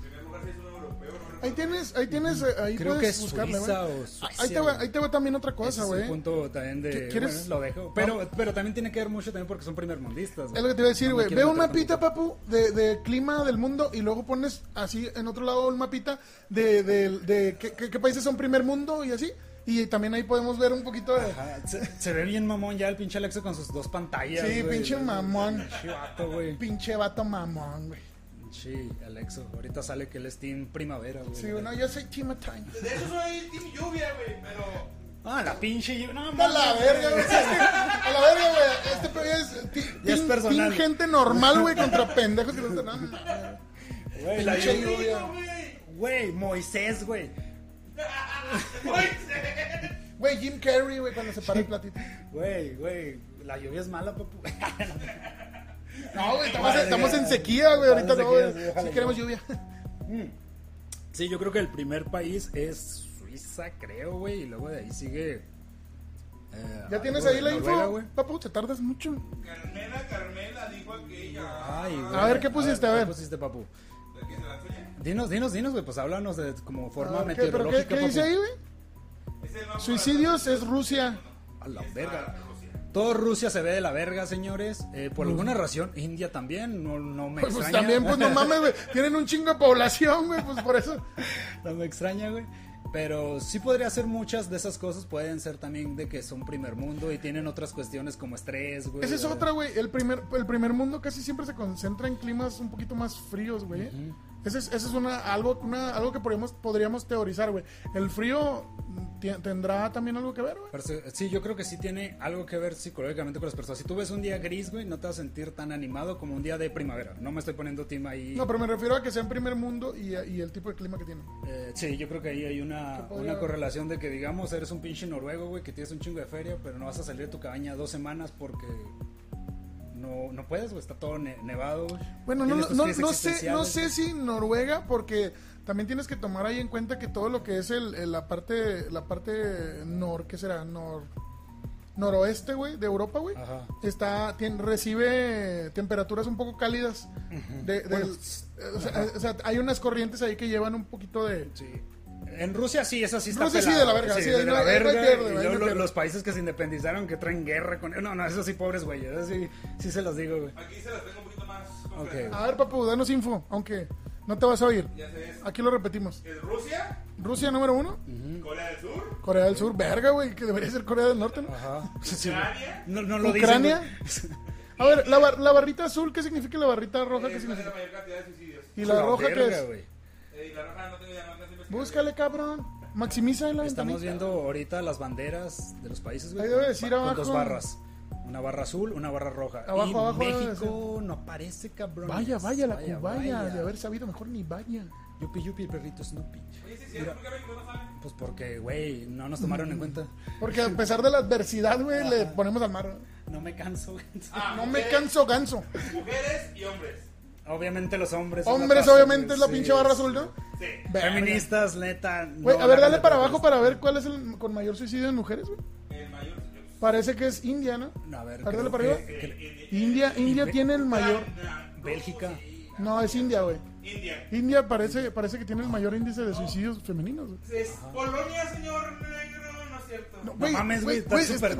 primer 0.00 0.22
lugar 0.24 0.40
sí 0.44 0.50
es 0.50 0.56
un 0.56 0.66
europeo. 0.66 1.12
no. 1.12 1.42
Ahí 1.42 1.50
tienes, 1.52 1.94
ahí 1.96 2.06
tienes, 2.08 2.42
eh, 2.42 2.46
ahí 2.60 2.76
Creo 2.76 2.94
que 2.94 2.98
puedes 3.00 3.16
es 3.16 3.22
buscarle. 3.22 3.58
Suiza 3.58 3.84
o 3.84 3.88
Ahí 3.90 4.06
Suecia, 4.36 4.48
te, 4.48 4.60
va, 4.60 4.80
ahí 4.80 4.88
te 4.88 4.98
va 4.98 5.10
también 5.10 5.34
otra 5.36 5.54
cosa, 5.54 5.82
es 5.82 5.86
güey. 5.86 6.02
el 6.02 6.08
punto 6.08 6.50
también 6.50 6.82
de 6.82 6.90
¿Qué- 6.90 7.08
quieres? 7.08 7.40
bueno, 7.48 7.54
lo 7.54 7.60
dejo, 7.60 7.92
pero 7.94 8.28
pero 8.36 8.52
también 8.54 8.74
tiene 8.74 8.90
que 8.90 8.98
ver 9.00 9.08
mucho 9.08 9.30
también 9.32 9.46
porque 9.46 9.64
son 9.64 9.74
primermundistas. 9.76 10.50
güey. 10.50 10.56
Es 10.56 10.62
lo 10.62 10.68
que 10.68 10.74
te 10.74 10.80
iba 10.82 10.86
a 10.86 10.92
decir, 10.94 11.08
No 11.10 11.14
güey. 11.14 11.26
quiero 11.28 11.42
Ve 11.46 11.50
un 11.52 11.58
mapita, 11.58 12.00
papu, 12.00 12.36
de, 12.48 12.72
de 12.72 13.02
clima 13.02 13.44
del 13.44 13.58
mundo 13.58 13.90
y 13.92 14.00
luego 14.02 14.24
pones 14.26 14.62
así 14.74 15.08
en 15.14 15.26
otro 15.28 15.44
lado 15.44 15.68
un 15.68 15.78
mapita 15.78 16.18
de, 16.48 16.82
de, 16.82 17.18
de 17.20 17.56
qué, 17.58 17.72
qué- 17.72 17.88
qué 17.90 18.00
países 18.00 18.24
son 18.24 18.36
primer 18.36 18.64
mundo 18.64 19.04
y 19.04 19.12
así. 19.12 19.30
Y 19.64 19.86
también 19.86 20.12
ahí 20.14 20.24
podemos 20.24 20.58
ver 20.58 20.72
un 20.72 20.82
poquito 20.82 21.14
de... 21.14 21.30
Ajá, 21.30 21.60
se, 21.66 21.84
se 21.86 22.12
ve 22.12 22.24
bien 22.24 22.46
mamón 22.46 22.76
ya 22.78 22.88
el 22.88 22.96
pinche 22.96 23.18
Alexo 23.18 23.42
con 23.42 23.54
sus 23.54 23.68
dos 23.72 23.86
pantallas. 23.88 24.46
Sí, 24.48 24.62
pinche 24.64 24.96
mamón. 24.96 25.58
Pinche 25.68 25.88
vato, 25.88 26.30
güey. 26.32 26.56
Pinche 26.56 26.96
vato 26.96 27.22
mamón, 27.24 27.88
güey. 27.88 28.00
Sí, 28.50 28.90
Alexo. 29.06 29.48
Ahorita 29.54 29.82
sale 29.82 30.08
que 30.08 30.18
él 30.18 30.26
es 30.26 30.38
Team 30.38 30.66
Primavera, 30.72 31.22
güey. 31.22 31.34
Sí, 31.40 31.50
bueno, 31.52 31.72
yo 31.74 31.88
soy 31.88 32.08
Chima 32.10 32.38
Time. 32.38 32.64
De 32.82 32.88
hecho, 32.94 33.08
soy 33.08 33.48
Team 33.50 33.72
Lluvia, 33.72 34.12
güey, 34.14 34.42
pero. 34.42 35.02
Ah, 35.24 35.42
la 35.44 35.54
pinche. 35.54 35.98
yo- 36.00 36.12
No, 36.12 36.28
A 36.30 36.48
la 36.48 36.72
verga, 36.74 37.10
güey. 37.10 37.24
A 37.24 38.10
la 38.12 38.20
verga, 38.20 38.50
güey. 38.50 38.94
Este 38.94 39.08
pedo 39.08 39.24
es, 39.24 39.52
Ya 40.04 40.14
es 40.14 40.20
team- 40.20 40.26
personal. 40.28 40.56
team 40.56 40.72
gente 40.72 41.06
normal, 41.06 41.60
güey, 41.60 41.76
contra 41.76 42.12
pendejos 42.14 42.52
que 42.54 42.60
no 42.60 42.68
están. 42.80 43.10
No. 43.10 43.18
Güey, 44.24 44.44
la 44.44 44.58
lluvia. 44.58 44.80
lluvia. 44.96 45.18
güey. 45.22 45.78
Güey, 45.96 46.32
Moisés, 46.32 47.06
güey. 47.06 47.30
Moisés. 48.84 49.31
Güey, 50.22 50.36
Jim 50.36 50.60
Carrey, 50.60 50.98
güey, 51.00 51.12
cuando 51.12 51.32
se 51.32 51.42
para 51.42 51.58
el 51.58 51.66
platito. 51.66 51.98
Güey, 52.30 52.76
güey. 52.76 53.20
La 53.44 53.58
lluvia 53.58 53.80
es 53.80 53.88
mala, 53.88 54.14
papu. 54.14 54.38
No, 56.14 56.36
güey, 56.36 56.46
estamos, 56.46 56.74
estamos 56.76 57.14
en 57.14 57.26
sequía, 57.26 57.74
güey. 57.74 57.90
Ahorita 57.90 58.14
no, 58.14 58.30
güey. 58.30 58.52
sí, 58.52 58.90
queremos 58.94 59.16
lluvia. 59.16 59.40
Sí, 61.10 61.28
yo 61.28 61.38
creo 61.40 61.50
que 61.52 61.58
el 61.58 61.68
primer 61.68 62.04
país 62.04 62.50
es 62.54 63.04
Suiza, 63.18 63.70
creo, 63.80 64.18
güey. 64.18 64.42
Y 64.42 64.46
luego 64.46 64.68
de 64.68 64.78
ahí 64.78 64.90
sigue. 64.92 65.42
eh, 66.54 66.84
¿Ya 66.90 67.02
tienes 67.02 67.26
ahí 67.26 67.40
la 67.40 67.50
Noruega, 67.50 67.76
info? 67.78 67.90
güey. 67.90 68.04
Papu, 68.14 68.38
te 68.38 68.48
tardas 68.48 68.80
mucho. 68.80 69.14
Carmela, 69.44 70.06
Carmela 70.08 70.68
dijo 70.70 70.92
aquella. 70.94 71.82
Ay, 71.82 71.96
güey. 72.00 72.14
A 72.16 72.24
ver, 72.26 72.40
¿qué 72.40 72.48
pusiste? 72.50 72.86
A 72.86 72.92
ver. 72.92 73.00
¿Qué 73.06 73.12
pusiste, 73.12 73.36
papu? 73.38 73.58
¿De 73.58 74.26
quién 74.28 74.40
se 74.40 74.46
la? 74.46 75.02
Dinos, 75.02 75.28
dinos, 75.30 75.52
dinos, 75.52 75.72
güey. 75.72 75.84
Pues 75.84 75.98
háblanos 75.98 76.36
de 76.36 76.54
como 76.64 76.90
forma 76.90 77.18
A 77.20 77.24
ver, 77.24 77.36
¿qué- 77.36 77.42
¿Pero 77.46 77.52
qué, 77.52 77.58
meteorológica, 77.64 77.96
qué 77.96 78.06
dice 78.06 78.22
ahí, 78.22 78.36
güey? 78.36 78.50
Suicidios 79.78 80.46
es 80.46 80.66
Rusia. 80.66 81.18
A 81.60 81.68
la 81.68 81.82
verga. 81.94 82.36
Todo 82.92 83.14
Rusia 83.14 83.48
se 83.48 83.62
ve 83.62 83.70
de 83.72 83.80
la 83.80 83.90
verga, 83.92 84.26
señores. 84.26 84.84
Eh, 84.92 85.10
por 85.14 85.26
alguna 85.26 85.54
razón, 85.54 85.92
India 85.96 86.30
también. 86.30 86.84
No, 86.84 86.98
no 86.98 87.30
me 87.30 87.40
Pues, 87.40 87.54
pues 87.54 87.64
extraña. 87.66 87.88
también, 87.88 88.04
pues 88.04 88.18
no 88.18 88.28
mames, 88.34 88.60
güey. 88.60 88.72
Tienen 88.92 89.16
un 89.16 89.24
chingo 89.24 89.52
de 89.52 89.58
población, 89.58 90.26
güey, 90.26 90.42
pues 90.44 90.60
por 90.62 90.76
eso. 90.76 91.02
no 91.64 91.74
me 91.74 91.86
extraña, 91.86 92.28
güey. 92.30 92.44
Pero 92.92 93.40
sí 93.40 93.58
podría 93.60 93.88
ser 93.88 94.06
muchas 94.06 94.50
de 94.50 94.58
esas 94.58 94.76
cosas. 94.76 95.06
Pueden 95.06 95.40
ser 95.40 95.56
también 95.56 95.96
de 95.96 96.06
que 96.06 96.22
son 96.22 96.44
primer 96.44 96.76
mundo 96.76 97.10
y 97.10 97.16
tienen 97.16 97.46
otras 97.46 97.72
cuestiones 97.72 98.18
como 98.18 98.34
estrés, 98.34 98.88
güey. 98.88 99.02
Esa 99.06 99.14
es 99.14 99.24
otra, 99.24 99.52
güey. 99.52 99.70
El 99.78 99.88
primer, 99.88 100.22
el 100.36 100.44
primer 100.44 100.74
mundo 100.74 101.00
casi 101.00 101.22
siempre 101.22 101.46
se 101.46 101.54
concentra 101.54 102.08
en 102.08 102.16
climas 102.16 102.60
un 102.60 102.70
poquito 102.70 102.94
más 102.94 103.16
fríos, 103.16 103.64
güey. 103.64 103.88
Ese 104.44 104.58
es, 104.58 104.66
ese 104.68 104.86
es 104.88 104.92
una, 104.94 105.18
algo, 105.32 105.58
una, 105.62 105.90
algo 105.96 106.10
que 106.12 106.20
podríamos, 106.20 106.52
podríamos 106.52 107.06
teorizar, 107.06 107.50
güey. 107.52 107.62
El 107.94 108.10
frío, 108.10 108.64
¿tendrá 109.42 109.92
también 109.92 110.16
algo 110.16 110.34
que 110.34 110.42
ver, 110.42 110.56
güey? 110.58 110.70
Sí, 111.12 111.30
yo 111.30 111.40
creo 111.42 111.54
que 111.54 111.64
sí 111.64 111.78
tiene 111.78 112.16
algo 112.20 112.44
que 112.44 112.58
ver 112.58 112.74
psicológicamente 112.74 113.38
con 113.38 113.46
las 113.46 113.54
personas. 113.54 113.78
Si 113.78 113.84
tú 113.84 113.94
ves 113.94 114.10
un 114.10 114.20
día 114.20 114.38
gris, 114.38 114.70
güey, 114.70 114.84
no 114.84 114.98
te 114.98 115.06
vas 115.06 115.18
a 115.18 115.22
sentir 115.22 115.54
tan 115.54 115.70
animado 115.70 116.18
como 116.18 116.34
un 116.34 116.42
día 116.42 116.58
de 116.58 116.70
primavera. 116.70 117.14
No 117.20 117.30
me 117.30 117.38
estoy 117.38 117.54
poniendo 117.54 117.86
team 117.86 118.06
ahí. 118.06 118.34
No, 118.36 118.46
pero 118.46 118.58
me 118.58 118.66
refiero 118.66 118.96
a 118.96 119.02
que 119.02 119.10
sea 119.12 119.22
en 119.22 119.28
primer 119.28 119.54
mundo 119.54 119.94
y, 119.96 120.14
y 120.16 120.40
el 120.40 120.50
tipo 120.50 120.68
de 120.70 120.74
clima 120.74 120.98
que 120.98 121.04
tiene. 121.04 121.22
Eh, 121.46 121.70
sí, 121.74 121.96
yo 121.96 122.08
creo 122.08 122.20
que 122.20 122.30
ahí 122.30 122.44
hay 122.44 122.60
una, 122.60 122.96
¿Qué 122.96 123.02
podría- 123.14 123.30
una 123.32 123.40
correlación 123.40 123.88
de 123.88 123.98
que, 123.98 124.10
digamos, 124.10 124.52
eres 124.52 124.70
un 124.72 124.80
pinche 124.80 125.06
noruego, 125.06 125.46
güey, 125.48 125.62
que 125.62 125.72
tienes 125.72 125.92
un 125.92 126.00
chingo 126.00 126.18
de 126.18 126.26
feria, 126.26 126.58
pero 126.62 126.78
no 126.78 126.86
vas 126.86 126.98
a 126.98 127.04
salir 127.04 127.26
de 127.26 127.28
tu 127.28 127.38
cabaña 127.38 127.76
dos 127.76 127.90
semanas 127.90 128.32
porque 128.32 128.66
no, 130.02 130.32
no 130.32 130.46
puedes, 130.46 130.70
güey, 130.72 130.80
está 130.80 130.94
todo 130.94 131.18
ne- 131.18 131.38
nevado, 131.42 131.86
güey. 131.88 132.02
Bueno, 132.26 132.44
no, 132.44 132.56
no, 132.74 132.84
no 133.02 133.12
sé, 133.12 133.30
no 133.52 133.64
sé 133.64 133.88
si 133.90 134.12
Noruega, 134.12 134.86
porque 134.86 135.32
también 135.64 135.86
tienes 135.86 136.06
que 136.08 136.16
tomar 136.16 136.44
ahí 136.44 136.58
en 136.60 136.68
cuenta 136.68 136.98
que 136.98 137.08
todo 137.08 137.28
lo 137.28 137.42
que 137.42 137.56
es 137.58 137.70
el, 137.70 137.94
el- 137.94 138.12
la 138.12 138.26
parte, 138.28 138.90
la 138.90 139.04
parte 139.04 139.82
nor, 139.86 140.26
¿qué 140.26 140.36
será? 140.36 140.64
Nor, 140.64 141.04
noroeste, 141.96 142.54
güey, 142.54 142.76
de 142.76 142.86
Europa, 142.86 143.18
güey. 143.18 143.36
Ajá. 143.36 143.66
Está, 143.82 144.36
tien- 144.38 144.58
recibe 144.58 145.70
temperaturas 145.70 146.26
un 146.26 146.36
poco 146.36 146.56
cálidas. 146.56 147.08
de- 147.64 147.82
del- 147.82 148.10
o, 148.76 148.80
sea, 148.80 149.06
o 149.16 149.20
sea, 149.20 149.36
hay 149.44 149.58
unas 149.58 149.78
corrientes 149.80 150.22
ahí 150.22 150.36
que 150.36 150.48
llevan 150.48 150.74
un 150.74 150.84
poquito 150.84 151.26
de... 151.26 151.50
Sí. 151.54 151.80
En 152.26 152.54
Rusia 152.54 152.84
sí, 152.84 153.02
eso 153.04 153.20
sí 153.20 153.30
está 153.30 153.44
Rusia 153.44 153.60
sí, 153.62 153.66
pelado, 153.68 153.86
de 153.88 153.92
la 153.94 154.00
verga, 154.00 154.14
sí, 154.14 154.30
de 154.30 154.44
la 154.44 154.58
hay 154.60 154.64
verga. 154.64 154.90
pierde, 154.92 155.30
y 155.40 155.42
luego 155.58 155.74
los 155.74 155.92
países 155.92 156.22
que 156.22 156.32
se 156.32 156.38
independizaron, 156.40 157.06
que 157.06 157.16
traen 157.16 157.44
guerra 157.44 157.78
con... 157.78 157.92
No, 158.02 158.14
no, 158.14 158.26
eso 158.26 158.42
sí, 158.42 158.54
pobres 158.54 158.84
güeyes, 158.84 159.12
eso 159.12 159.26
sí, 159.28 159.48
sí 159.78 159.90
se 159.92 160.02
los 160.02 160.16
digo, 160.16 160.38
güey. 160.40 160.52
Aquí 160.56 160.76
se 160.80 160.90
las 160.90 161.04
tengo 161.04 161.18
un 161.20 161.24
poquito 161.24 161.46
más 161.46 161.68
Ok. 161.86 161.96
complejas. 161.98 162.32
A 162.32 162.46
ver, 162.46 162.56
papu, 162.56 162.84
danos 162.86 163.10
info, 163.10 163.44
aunque 163.50 163.86
no 164.26 164.38
te 164.38 164.46
vas 164.46 164.62
a 164.62 164.66
oír. 164.66 164.86
Ya 164.96 165.10
sé, 165.10 165.30
es, 165.30 165.36
Aquí 165.44 165.62
lo 165.62 165.70
repetimos. 165.70 166.22
es 166.24 166.40
Rusia, 166.40 166.98
Rusia 167.22 167.50
número 167.50 167.74
uno, 167.74 167.98
Corea 168.42 168.66
del 168.68 168.80
Sur, 168.80 169.20
Corea 169.20 169.44
del 169.44 169.56
Sur, 169.56 169.76
verga, 169.76 170.10
güey, 170.10 170.34
que 170.34 170.44
debería 170.46 170.70
ser 170.70 170.84
Corea 170.84 171.06
del 171.06 171.18
Norte, 171.18 171.42
¿no? 171.42 171.54
Ajá. 171.54 171.92
Sí. 172.02 172.30
Ucrania, 172.30 172.84
No, 172.86 173.02
no 173.02 173.18
lo 173.18 173.28
Ucrania. 173.30 173.98
dicen. 174.02 174.30
A 174.78 174.86
ver, 174.86 175.06
la, 175.06 175.18
bar- 175.18 175.38
la 175.38 175.52
barrita 175.52 175.84
azul, 175.84 176.12
¿qué 176.12 176.22
significa 176.22 176.56
y 176.56 176.60
la 176.60 176.66
barrita 176.66 177.04
roja? 177.04 177.28
¿Qué 177.28 177.36
es 177.36 177.44
la 177.44 177.54
significa? 177.56 177.74
mayor 177.76 177.90
cantidad 177.92 178.16
de 178.18 178.24
suicidios. 178.24 178.64
¿Y 178.74 178.84
la 178.84 179.02
roja 179.02 179.28
qué 179.28 179.34
verga, 179.34 179.58
es? 179.58 179.66
güey. 179.66 179.80
Eh, 180.34 180.48
y 180.50 180.54
la 180.54 180.64
roja 180.66 180.88
no 180.88 180.96
tengo 180.96 181.12
investigación. 181.12 181.31
Búscale, 181.72 182.14
cabrón. 182.14 182.66
Maximiza 182.94 183.46
la 183.52 183.64
Estamos 183.64 183.94
ventanita. 183.94 183.98
viendo 184.02 184.26
ahorita 184.42 184.82
las 184.82 184.98
banderas 184.98 185.74
de 185.82 185.88
los 185.88 186.00
países, 186.00 186.34
güey. 186.34 186.44
Ahí 186.44 186.50
debe 186.50 186.68
decir 186.68 186.90
con 186.90 186.98
abajo. 186.98 187.14
dos 187.16 187.32
barras. 187.32 187.78
Una 188.26 188.40
barra 188.40 188.62
azul, 188.64 188.92
una 188.92 189.10
barra 189.10 189.30
roja. 189.30 189.64
Abajo, 189.66 189.88
y 189.90 189.94
abajo 189.94 190.18
México 190.18 191.00
no 191.02 191.14
aparece, 191.14 191.70
cabrón. 191.70 192.08
Vaya, 192.08 192.38
vaya, 192.38 192.66
la 192.66 192.76
cubaya. 192.76 193.44
De 193.44 193.60
haber 193.60 193.76
sabido 193.78 194.06
mejor 194.06 194.28
ni 194.28 194.42
vaya. 194.42 194.84
Yupi, 195.20 195.42
yupi, 195.42 195.62
el 195.62 195.68
perrito 195.68 196.04
Snoopy. 196.04 196.38
Oye, 196.66 196.76
sí, 196.76 196.84
sí, 196.92 196.98
¿por 197.04 197.16
qué 197.16 197.30
México 197.30 197.52
no 197.54 197.64
sabe? 197.64 197.78
Pues 198.02 198.14
porque, 198.18 198.58
güey, 198.58 199.06
no 199.08 199.28
nos 199.28 199.40
tomaron 199.40 199.70
en 199.72 199.78
cuenta. 199.78 200.06
Porque 200.40 200.60
a 200.62 200.68
pesar 200.68 201.00
de 201.00 201.10
la 201.10 201.18
adversidad, 201.18 201.80
güey, 201.80 202.08
le 202.08 202.26
ponemos 202.26 202.60
al 202.60 202.70
mar. 202.70 202.96
No 203.30 203.40
me 203.40 203.54
canso, 203.54 203.92
güey. 203.92 204.04
Ah, 204.32 204.54
No 204.56 204.66
me 204.66 204.86
canso 204.88 205.24
ganso. 205.24 205.62
Mujeres 205.94 206.54
y 206.56 206.64
hombres. 206.64 207.00
Obviamente 207.46 207.96
los 207.98 208.12
hombres. 208.12 208.46
Hombres, 208.46 208.86
obviamente, 208.88 209.32
es 209.34 209.38
la 209.40 209.46
sí, 209.46 209.52
pinche 209.52 209.72
barra 209.72 209.92
azul, 209.92 210.12
¿no? 210.12 210.28
Sí. 210.62 210.98
Feministas, 211.00 211.76
neta. 211.76 212.26
no 212.26 212.42
Güey, 212.42 212.58
a 212.60 212.66
ver, 212.66 212.80
dale 212.80 212.98
para 212.98 213.16
abajo 213.16 213.42
para 213.42 213.60
ver 213.60 213.78
cuál 213.78 213.96
es 213.96 214.06
el 214.06 214.38
con 214.38 214.54
mayor 214.54 214.76
suicidio 214.76 215.08
en 215.08 215.16
mujeres, 215.16 215.46
güey. 215.48 215.58
El 215.90 216.10
mayor. 216.10 216.34
Parece 216.80 217.14
que 217.16 217.26
es 217.28 217.44
India, 217.44 217.78
¿no? 217.78 217.90
No, 218.06 218.18
a 218.18 218.24
ver, 218.24 218.40
A 218.40 218.44
ver, 218.44 218.44
creo 218.44 218.58
dale 218.58 218.70
para 218.70 218.84
que- 218.84 218.90
arriba. 218.92 219.06
que- 219.06 219.68
India, 219.72 220.12
India 220.16 220.46
tiene 220.46 220.74
el 220.74 220.84
mayor. 220.84 221.22
Bélgica. 221.82 222.32
No, 222.78 223.00
es 223.00 223.14
India, 223.14 223.42
güey. 223.42 223.56
India. 223.82 224.28
India 224.32 224.66
parece, 224.68 225.10
parece 225.10 225.38
que 225.38 225.44
tiene 225.44 225.62
el 225.62 225.68
mayor 225.68 225.94
índice 225.94 226.22
de 226.22 226.34
suicidios 226.34 226.82
femeninos. 226.82 227.30
Es 227.50 227.70
Polonia, 227.92 228.48
señor 228.54 228.92
negro, 229.02 229.52
no 229.70 229.78
es 229.78 229.84
cierto. 229.88 230.18
No, 230.24 230.32
güey, 230.34 230.52
mames, 230.52 230.84
güey, 230.84 231.04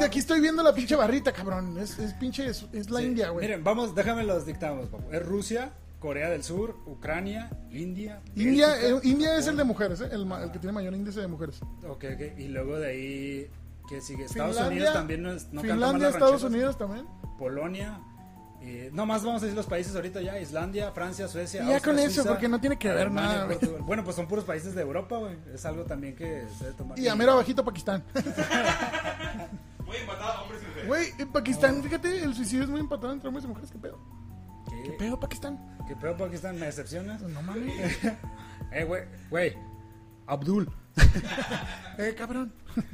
aquí 0.05 0.18
estoy 0.20 0.40
viendo 0.40 0.62
la 0.62 0.72
pinche 0.74 0.94
barrita, 0.96 1.32
cabrón. 1.32 1.76
Es, 1.78 1.98
es 1.98 2.14
pinche, 2.14 2.46
es, 2.46 2.66
es 2.72 2.90
la 2.90 3.00
Sí. 3.00 3.07
India, 3.07 3.28
güey. 3.30 3.46
Miren, 3.46 3.62
vamos, 3.64 3.94
déjame 3.94 4.24
los 4.24 4.46
dictamos, 4.46 4.88
papu. 4.88 5.12
Es 5.12 5.24
Rusia, 5.24 5.72
Corea 6.03 6.28
del 6.30 6.42
Sur, 6.42 6.76
Ucrania, 6.84 7.48
India. 7.70 8.20
India, 8.34 8.66
Bélgica, 8.68 8.88
eh, 8.88 9.00
India 9.05 9.36
es 9.36 9.46
el 9.46 9.57
de 9.57 9.64
mujeres, 9.64 10.00
¿eh? 10.00 10.09
el, 10.12 10.26
ma- 10.26 10.42
el 10.42 10.50
que 10.50 10.59
tiene 10.59 10.72
mayor 10.72 10.92
índice 10.94 11.20
de 11.20 11.28
mujeres. 11.28 11.61
Ok, 11.88 12.05
ok. 12.14 12.38
Y 12.38 12.48
luego 12.48 12.78
de 12.78 12.86
ahí, 12.88 13.50
¿qué 13.88 14.00
sigue? 14.00 14.24
Estados 14.24 14.57
Finlandia, 14.57 14.76
Unidos 14.78 14.92
también 14.94 15.22
no, 15.22 15.32
es, 15.32 15.53
no 15.53 15.61
Finlandia, 15.62 16.09
Estados. 16.09 16.42
Unidos 16.42 16.76
también. 16.76 17.07
Polonia. 17.38 18.00
Eh, 18.64 18.90
no 18.92 19.07
más 19.07 19.24
vamos 19.24 19.42
a 19.42 19.46
decir 19.46 19.57
los 19.57 19.66
países 19.66 19.94
ahorita 19.96 20.20
ya. 20.22 20.38
Islandia, 20.40 20.90
Francia, 20.92 21.26
Suecia. 21.28 21.62
Y 21.62 21.66
ya 21.68 21.74
Austria, 21.76 21.92
con 21.94 21.98
eso, 22.03 22.14
Suiza, 22.14 22.28
porque 22.30 22.48
no 22.48 22.61
tiene 22.61 22.78
que 22.78 22.88
ver 22.88 22.98
Alemania, 23.03 23.32
nada, 23.32 23.44
güey. 23.46 23.59
Portugal. 23.59 23.82
Bueno, 23.86 24.05
pues 24.05 24.16
son 24.16 24.26
puros 24.28 24.44
países 24.44 24.74
de 24.74 24.82
Europa, 24.82 25.16
güey. 25.18 25.36
Es 25.55 25.64
algo 25.64 25.84
también 25.84 26.14
que 26.16 26.44
se 26.59 26.64
debe 26.64 26.76
tomar. 26.76 26.98
Y 26.98 27.07
a 27.09 27.14
mero 27.14 27.32
abajito 27.32 27.64
Pakistán. 27.64 28.03
Muy 29.86 29.96
empatado, 29.96 30.42
hombres 30.42 30.62
y 30.62 30.66
mujeres. 30.66 30.88
Güey, 30.88 31.09
en 31.18 31.28
Pakistán, 31.32 31.82
fíjate, 31.82 32.22
el 32.24 32.34
suicidio 32.34 32.64
es 32.64 32.70
muy 32.70 32.80
empatado 32.80 33.12
entre 33.12 33.28
hombres 33.28 33.44
y 33.44 33.48
mujeres. 33.48 33.70
¿Qué 33.70 33.78
pedo? 33.78 33.98
¿Qué 34.70 34.82
¿Qué, 34.84 34.92
pedo, 34.92 35.18
Pakistán? 35.20 35.72
¿Qué 35.87 35.97
pedo, 35.97 36.16
Pakistán? 36.16 36.59
¿Me 36.59 36.66
decepcionas? 36.66 37.22
No 37.22 37.43
mames. 37.43 37.99
Eh, 38.74 38.85
güey, 38.85 39.03
güey. 39.28 39.55
Abdul. 40.26 40.70
Eh, 41.99 42.14
cabrón. 42.16 42.51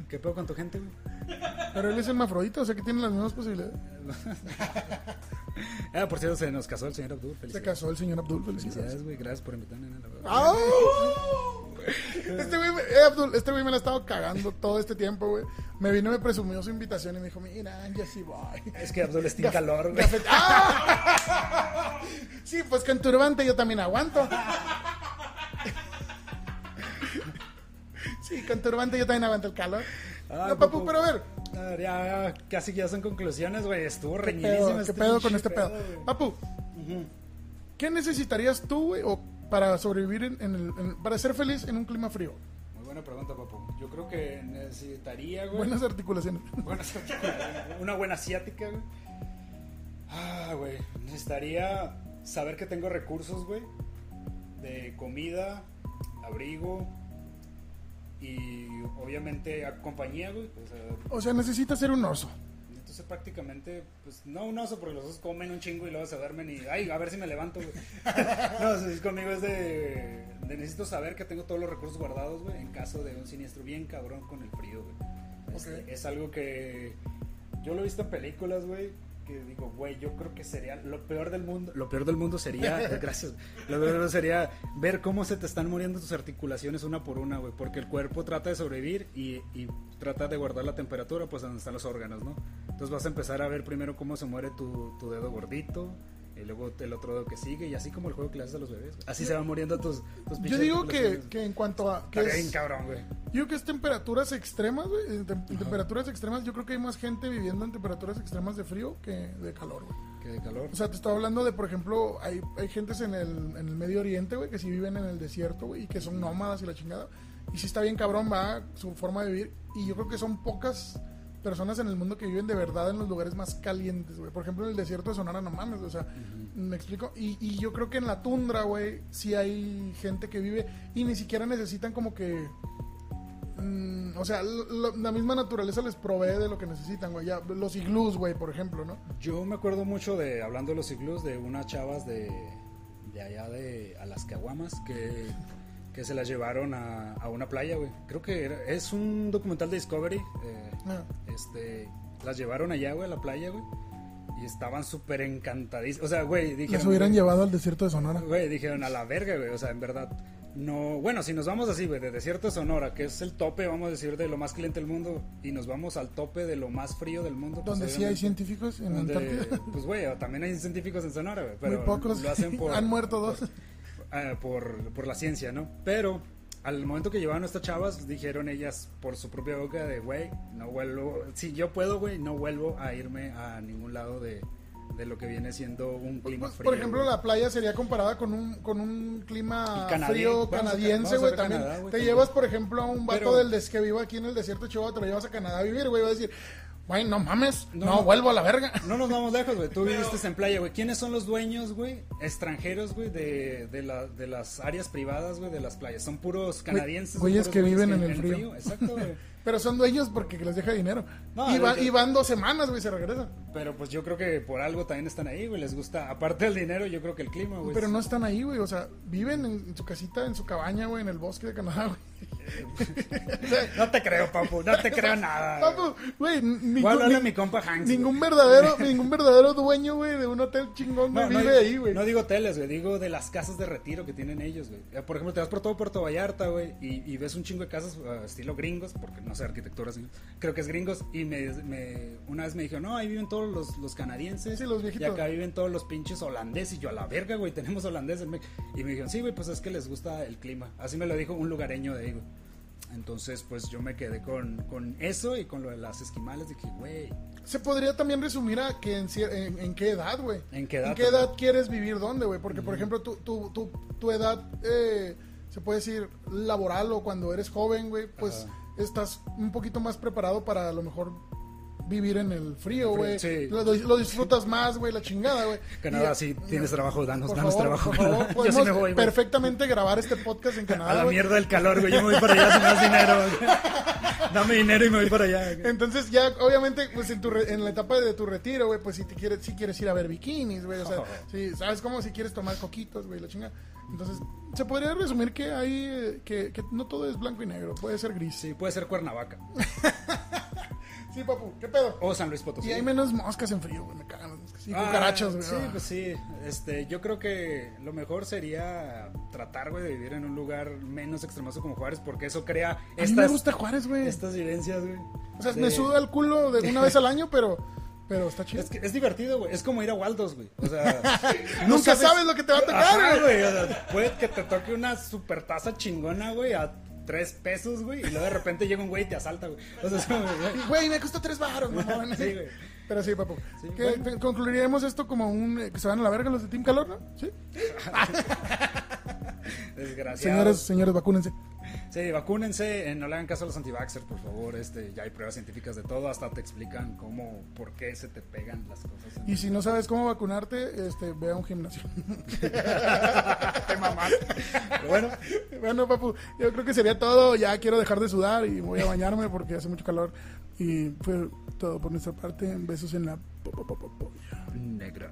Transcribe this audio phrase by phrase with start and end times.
[0.09, 1.39] ¿Qué pedo con tu gente, güey?
[1.73, 3.75] Pero él es hermafrodita, o sea que tiene las mismas posibilidades.
[5.93, 7.37] Ah, por cierto, se nos casó el señor Abdul.
[7.51, 8.75] Se casó el señor Abdul, felicidades.
[8.75, 9.17] Felicidades, güey.
[9.17, 9.87] Gracias por invitarme.
[10.23, 10.53] a
[12.39, 15.27] Este güey, me- eh, Abdul, este güey me la ha estado cagando todo este tiempo,
[15.29, 15.43] güey.
[15.79, 18.61] Me vino y me presumió su invitación y me dijo, mira, ya sí voy.
[18.75, 20.05] Es que Abdul está en calor, güey.
[20.29, 22.01] ¡Ah!
[22.43, 24.27] Sí, pues con turbante yo también aguanto.
[28.21, 29.83] Sí, con turbante yo también aguanto el calor.
[30.29, 30.85] Ay, no, papu, papu.
[30.85, 31.23] pero a ver,
[31.57, 33.83] A ver, ya, ya, casi que ya son conclusiones, güey.
[33.85, 34.65] Estuvo ¿qué reñidísimo.
[34.67, 35.71] pedo, qué este pedo con este pedo?
[36.05, 36.33] Papu,
[37.77, 39.19] ¿qué necesitarías tú, güey, o
[39.49, 42.33] para sobrevivir en, en el, en- para ser feliz en un clima frío?
[42.75, 43.57] Muy buena pregunta, papu.
[43.79, 45.57] Yo creo que necesitaría, güey.
[45.57, 46.41] Buenas articulaciones.
[46.63, 46.93] buenas-
[47.79, 48.81] una buena asiática, güey.
[50.09, 50.77] Ah, güey.
[51.05, 53.61] Necesitaría saber que tengo recursos, güey.
[54.61, 55.63] De comida,
[56.25, 56.87] abrigo
[58.19, 58.67] y
[59.01, 60.49] obviamente compañía, güey.
[60.63, 60.79] O sea,
[61.17, 62.29] O sea, necesitas ser un oso.
[62.89, 66.17] Entonces prácticamente, pues no un oso, porque los osos comen un chingo y luego se
[66.17, 67.71] duermen y, ay, a ver si me levanto, güey.
[68.59, 71.99] no, o sea, es conmigo es de, de necesito saber que tengo todos los recursos
[71.99, 75.55] guardados, güey, en caso de un siniestro bien cabrón con el frío, güey.
[75.55, 75.93] Este.
[75.93, 76.93] Es algo que
[77.61, 78.89] yo lo he visto en películas, güey,
[79.29, 81.71] que digo, güey, yo creo que sería lo peor del mundo.
[81.75, 83.35] Lo peor del mundo sería, gracias,
[83.67, 87.53] lo peor sería ver cómo se te están muriendo tus articulaciones una por una, güey,
[87.55, 89.67] porque el cuerpo trata de sobrevivir y, y
[89.99, 92.35] trata de guardar la temperatura, pues donde están los órganos, ¿no?
[92.63, 95.95] Entonces vas a empezar a ver primero cómo se muere tu dedo gordito.
[96.41, 98.55] Y luego el otro dedo que sigue, y así como el juego que le haces
[98.55, 98.95] a los bebés.
[98.95, 99.07] güey.
[99.07, 102.09] Así se van muriendo tus, tus Yo digo que, que en cuanto a...
[102.09, 102.99] Que Está es- bien cabrón, güey.
[103.27, 105.05] Yo creo que es temperaturas extremas, güey.
[105.17, 108.55] En tem- en temperaturas extremas, yo creo que hay más gente viviendo en temperaturas extremas
[108.55, 109.97] de frío que de calor, güey.
[110.21, 110.69] Que de calor.
[110.71, 113.75] O sea, te estaba hablando de, por ejemplo, hay, hay gentes en el, en el
[113.75, 116.65] Medio Oriente, güey, que sí viven en el desierto, güey, y que son nómadas y
[116.65, 117.07] la chingada.
[117.53, 119.53] Y sí está bien cabrón, va, su forma de vivir.
[119.75, 120.99] Y yo creo que son pocas
[121.43, 124.31] personas en el mundo que viven de verdad en los lugares más calientes, güey.
[124.31, 126.05] Por ejemplo, en el desierto de Sonora, no mames, o sea,
[126.55, 127.11] me explico.
[127.15, 130.65] Y, y yo creo que en la tundra, güey, sí hay gente que vive
[130.95, 132.47] y ni siquiera necesitan como que
[133.57, 137.25] mm, o sea, lo- la misma naturaleza les provee de lo que necesitan, güey.
[137.27, 138.97] Ya, los iglús, güey, por ejemplo, ¿no?
[139.19, 142.29] Yo me acuerdo mucho de, hablando de los iglús, de unas chavas de,
[143.13, 145.27] de allá de Alaskahuamas que,
[145.99, 147.89] que se las llevaron a, a una playa, güey.
[148.07, 150.15] Creo que era- es un documental de Discovery.
[150.15, 151.03] eh, Ah.
[151.27, 151.89] este,
[152.25, 153.61] las llevaron allá, güey, a la playa, güey.
[154.41, 156.05] Y estaban súper encantadísimas.
[156.05, 156.71] O sea, güey, dijeron...
[156.75, 158.21] Les hubieran güey, llevado al desierto de Sonora.
[158.21, 159.49] Güey, dijeron a la verga, güey.
[159.49, 160.09] O sea, en verdad.
[160.55, 163.67] No, bueno, si nos vamos así, güey, de desierto de Sonora, que es el tope,
[163.67, 166.55] vamos a decir, de lo más caliente del mundo, y nos vamos al tope de
[166.55, 167.61] lo más frío del mundo.
[167.65, 169.59] pues, Donde sí hay científicos en donde, Antártida.
[169.73, 171.53] Pues, güey, también hay científicos en Sonora, güey.
[171.59, 172.21] Muy Pero pocos.
[172.21, 173.43] lo hacen por, Han muerto dos.
[174.11, 175.69] Ah, por, por la ciencia, ¿no?
[175.85, 176.21] Pero
[176.63, 180.29] al momento que llevaron a estas chavas, dijeron ellas por su propia boca de, güey,
[180.53, 184.41] no vuelvo, si yo puedo, güey, no vuelvo a irme a ningún lado de,
[184.97, 186.65] de lo que viene siendo un clima Pues, frío.
[186.69, 191.15] por ejemplo, la playa sería comparada con un, con un clima Y canadi- frío canadiense,
[191.17, 191.33] güey.
[191.35, 192.05] También Canadá, te también.
[192.05, 194.65] llevas, por ejemplo, a un vato Pero- del des que vive aquí en el desierto
[194.65, 196.01] de Chihuahua, te lo llevas a Canadá a vivir, güey.
[196.03, 196.29] Va a decir,
[196.89, 198.03] güey, no mames, no, No.
[198.03, 198.73] vuelvo a la verga.
[198.87, 199.69] No nos vamos lejos, güey.
[199.69, 200.73] Tú viviste en playa, güey.
[200.73, 202.03] ¿Quiénes son los dueños, güey?
[202.21, 206.03] Extranjeros, güey, de, de, la- de las áreas privadas, güey, de las playas.
[206.03, 207.21] Son puros canadienses.
[207.21, 208.53] güeyes que viven en el frío.
[208.55, 209.13] Exacto, güey.
[209.45, 211.05] Pero son dueños porque les deja dinero.
[211.33, 213.29] No, y, va- y van dos semanas, güey, se regresan.
[213.53, 215.61] Pero pues yo creo que por algo también están ahí, güey.
[215.61, 217.73] Les gusta, aparte del dinero, yo creo que el clima, güey.
[217.73, 218.59] Pero no están ahí, güey.
[218.59, 221.85] O sea, viven en su casita, en su cabaña, güey, en el bosque de Canadá,
[221.85, 221.97] güey.
[223.77, 224.63] No te creo, papu.
[224.63, 225.59] No te creo nada.
[225.59, 227.87] Papu, güey, ningún, mi compa Hanks.
[227.87, 228.29] ningún güey.
[228.31, 231.93] verdadero, ningún verdadero dueño, güey, de un hotel chingón, No, vive ahí, güey.
[231.93, 234.81] No digo hoteles, güey, digo de las casas de retiro que tienen ellos, güey.
[234.93, 237.63] Eh, Por ejemplo, te vas por todo Puerto Vallarta, güey, y, y ves un chingo
[237.63, 240.05] de casas uh, estilo gringos, porque no sé arquitectura, así,
[240.39, 243.49] creo que es gringos, y me, me- una vez me dijeron, no, ahí viven todos
[243.53, 246.93] los, los canadienses, Sí, los y acá viven todos los pinches holandeses, y yo a
[246.93, 248.23] la verga, güey, tenemos holandeses.
[248.23, 248.49] en México".
[248.75, 250.69] Y me dijeron, sí, güey, pues es que les gusta el clima.
[250.77, 252.08] Así me lo dijo un lugareño de
[252.93, 256.49] Entonces, pues yo me quedé con, con eso y con lo de las esquimales.
[256.49, 257.09] Dije, güey,
[257.43, 260.41] Se podría también resumir a que en, en, en qué edad, güey.
[260.51, 261.37] ¿En qué edad edad también?
[261.37, 262.39] quieres vivir dónde, güey?
[262.39, 265.15] Porque, por ejemplo, tu, tu, tu, tu edad, eh,
[265.49, 268.47] se puede decir, laboral o cuando eres joven, güey, pues
[268.77, 271.11] estás un poquito más preparado para a lo mejor
[271.89, 273.19] vivir en el frío, güey.
[273.19, 273.47] Sí.
[273.47, 275.59] Lo, lo disfrutas más, güey, la chingada, güey.
[275.81, 277.61] Canadá, sí, tienes trabajo, danos, danos favor,
[277.91, 277.93] trabajo.
[277.93, 278.27] favor.
[278.45, 281.79] Yo sí me voy, perfectamente grabar este podcast en Canadá, A la mierda del calor,
[281.81, 281.91] güey.
[281.91, 283.15] Yo me voy para allá sin más dinero.
[283.15, 283.51] güey.
[284.33, 285.55] Dame dinero y me voy para allá.
[285.55, 285.67] güey.
[285.67, 288.95] Entonces ya, obviamente, pues en, tu re- en la etapa de tu retiro, güey, pues
[288.97, 291.05] si te quieres, si quieres ir a ver bikinis, güey, o sea, Oh.
[291.31, 292.01] si, ¿sabes cómo?
[292.01, 293.51] Si quieres tomar coquitos, güey, la chinga.
[293.91, 294.17] Entonces,
[294.53, 297.97] se podría resumir que hay, eh, que, que no todo es blanco y negro, puede
[297.97, 298.35] ser gris.
[298.35, 299.39] Sí, puede ser Cuernavaca.
[301.23, 301.97] Papu, ¿qué pedo?
[302.01, 302.69] O San Luis Potosí.
[302.69, 304.67] Y hay menos moscas en frío, güey, me cagan las moscas.
[304.67, 305.43] Y Ah, cucarachas, güey.
[305.43, 306.13] Sí, pues sí.
[306.45, 311.23] Este, yo creo que lo mejor sería tratar, güey, de vivir en un lugar menos
[311.23, 314.07] extremoso como Juárez, porque eso crea A mí me estas, gusta Juárez, güey.
[314.07, 314.97] estas vivencias, güey.
[315.37, 317.57] O sea, de- me suda el culo de una vez al año, pero,
[318.07, 318.61] pero está chido.
[318.63, 319.53] Es, que es divertido, güey.
[319.53, 320.49] Es como ir a Waldos, güey.
[320.57, 321.01] O sea,
[321.67, 323.39] Nunca sabes lo que te va a tocar, güey.
[323.39, 323.43] güey.
[323.43, 326.73] O sea, puede que te toque una super taza chingona, güey, a
[327.09, 328.01] tres pesos, güey.
[328.01, 329.59] Y luego de repente llega un güey y te asalta, güey.
[329.81, 330.67] O sea, güey.
[330.67, 332.09] Güey, me costó tres baros, mamón.
[332.15, 332.45] Sí, güey.
[332.87, 333.35] Pero sí, papu.
[333.59, 334.19] Sí, que bueno.
[334.19, 335.59] concluiríamos esto como un...
[335.59, 336.99] eh, que se van a la verga los de Team Calor, ¿no?
[337.19, 337.31] Sí.
[339.75, 340.19] Desgraciados.
[340.19, 341.31] Señores, señores, vacúnense.
[341.91, 344.55] Sí, vacúnense, eh, no le hagan caso a los anti-vaxxers, por favor.
[344.55, 348.21] Este, ya hay pruebas científicas de todo, hasta te explican cómo, por qué se te
[348.21, 349.27] pegan las cosas.
[349.27, 351.81] Y si no sabes cómo vacunarte, este, ve a un gimnasio.
[352.39, 352.49] te.
[354.69, 355.09] Pero bueno,
[355.59, 357.35] bueno, papu, yo creo que sería todo.
[357.35, 360.13] Ya quiero dejar de sudar y voy a bañarme porque hace mucho calor.
[360.57, 362.53] Y fue todo por nuestra parte.
[362.57, 363.17] Besos en la...
[363.43, 364.45] po- po- po- po- polla.
[364.55, 365.11] negra.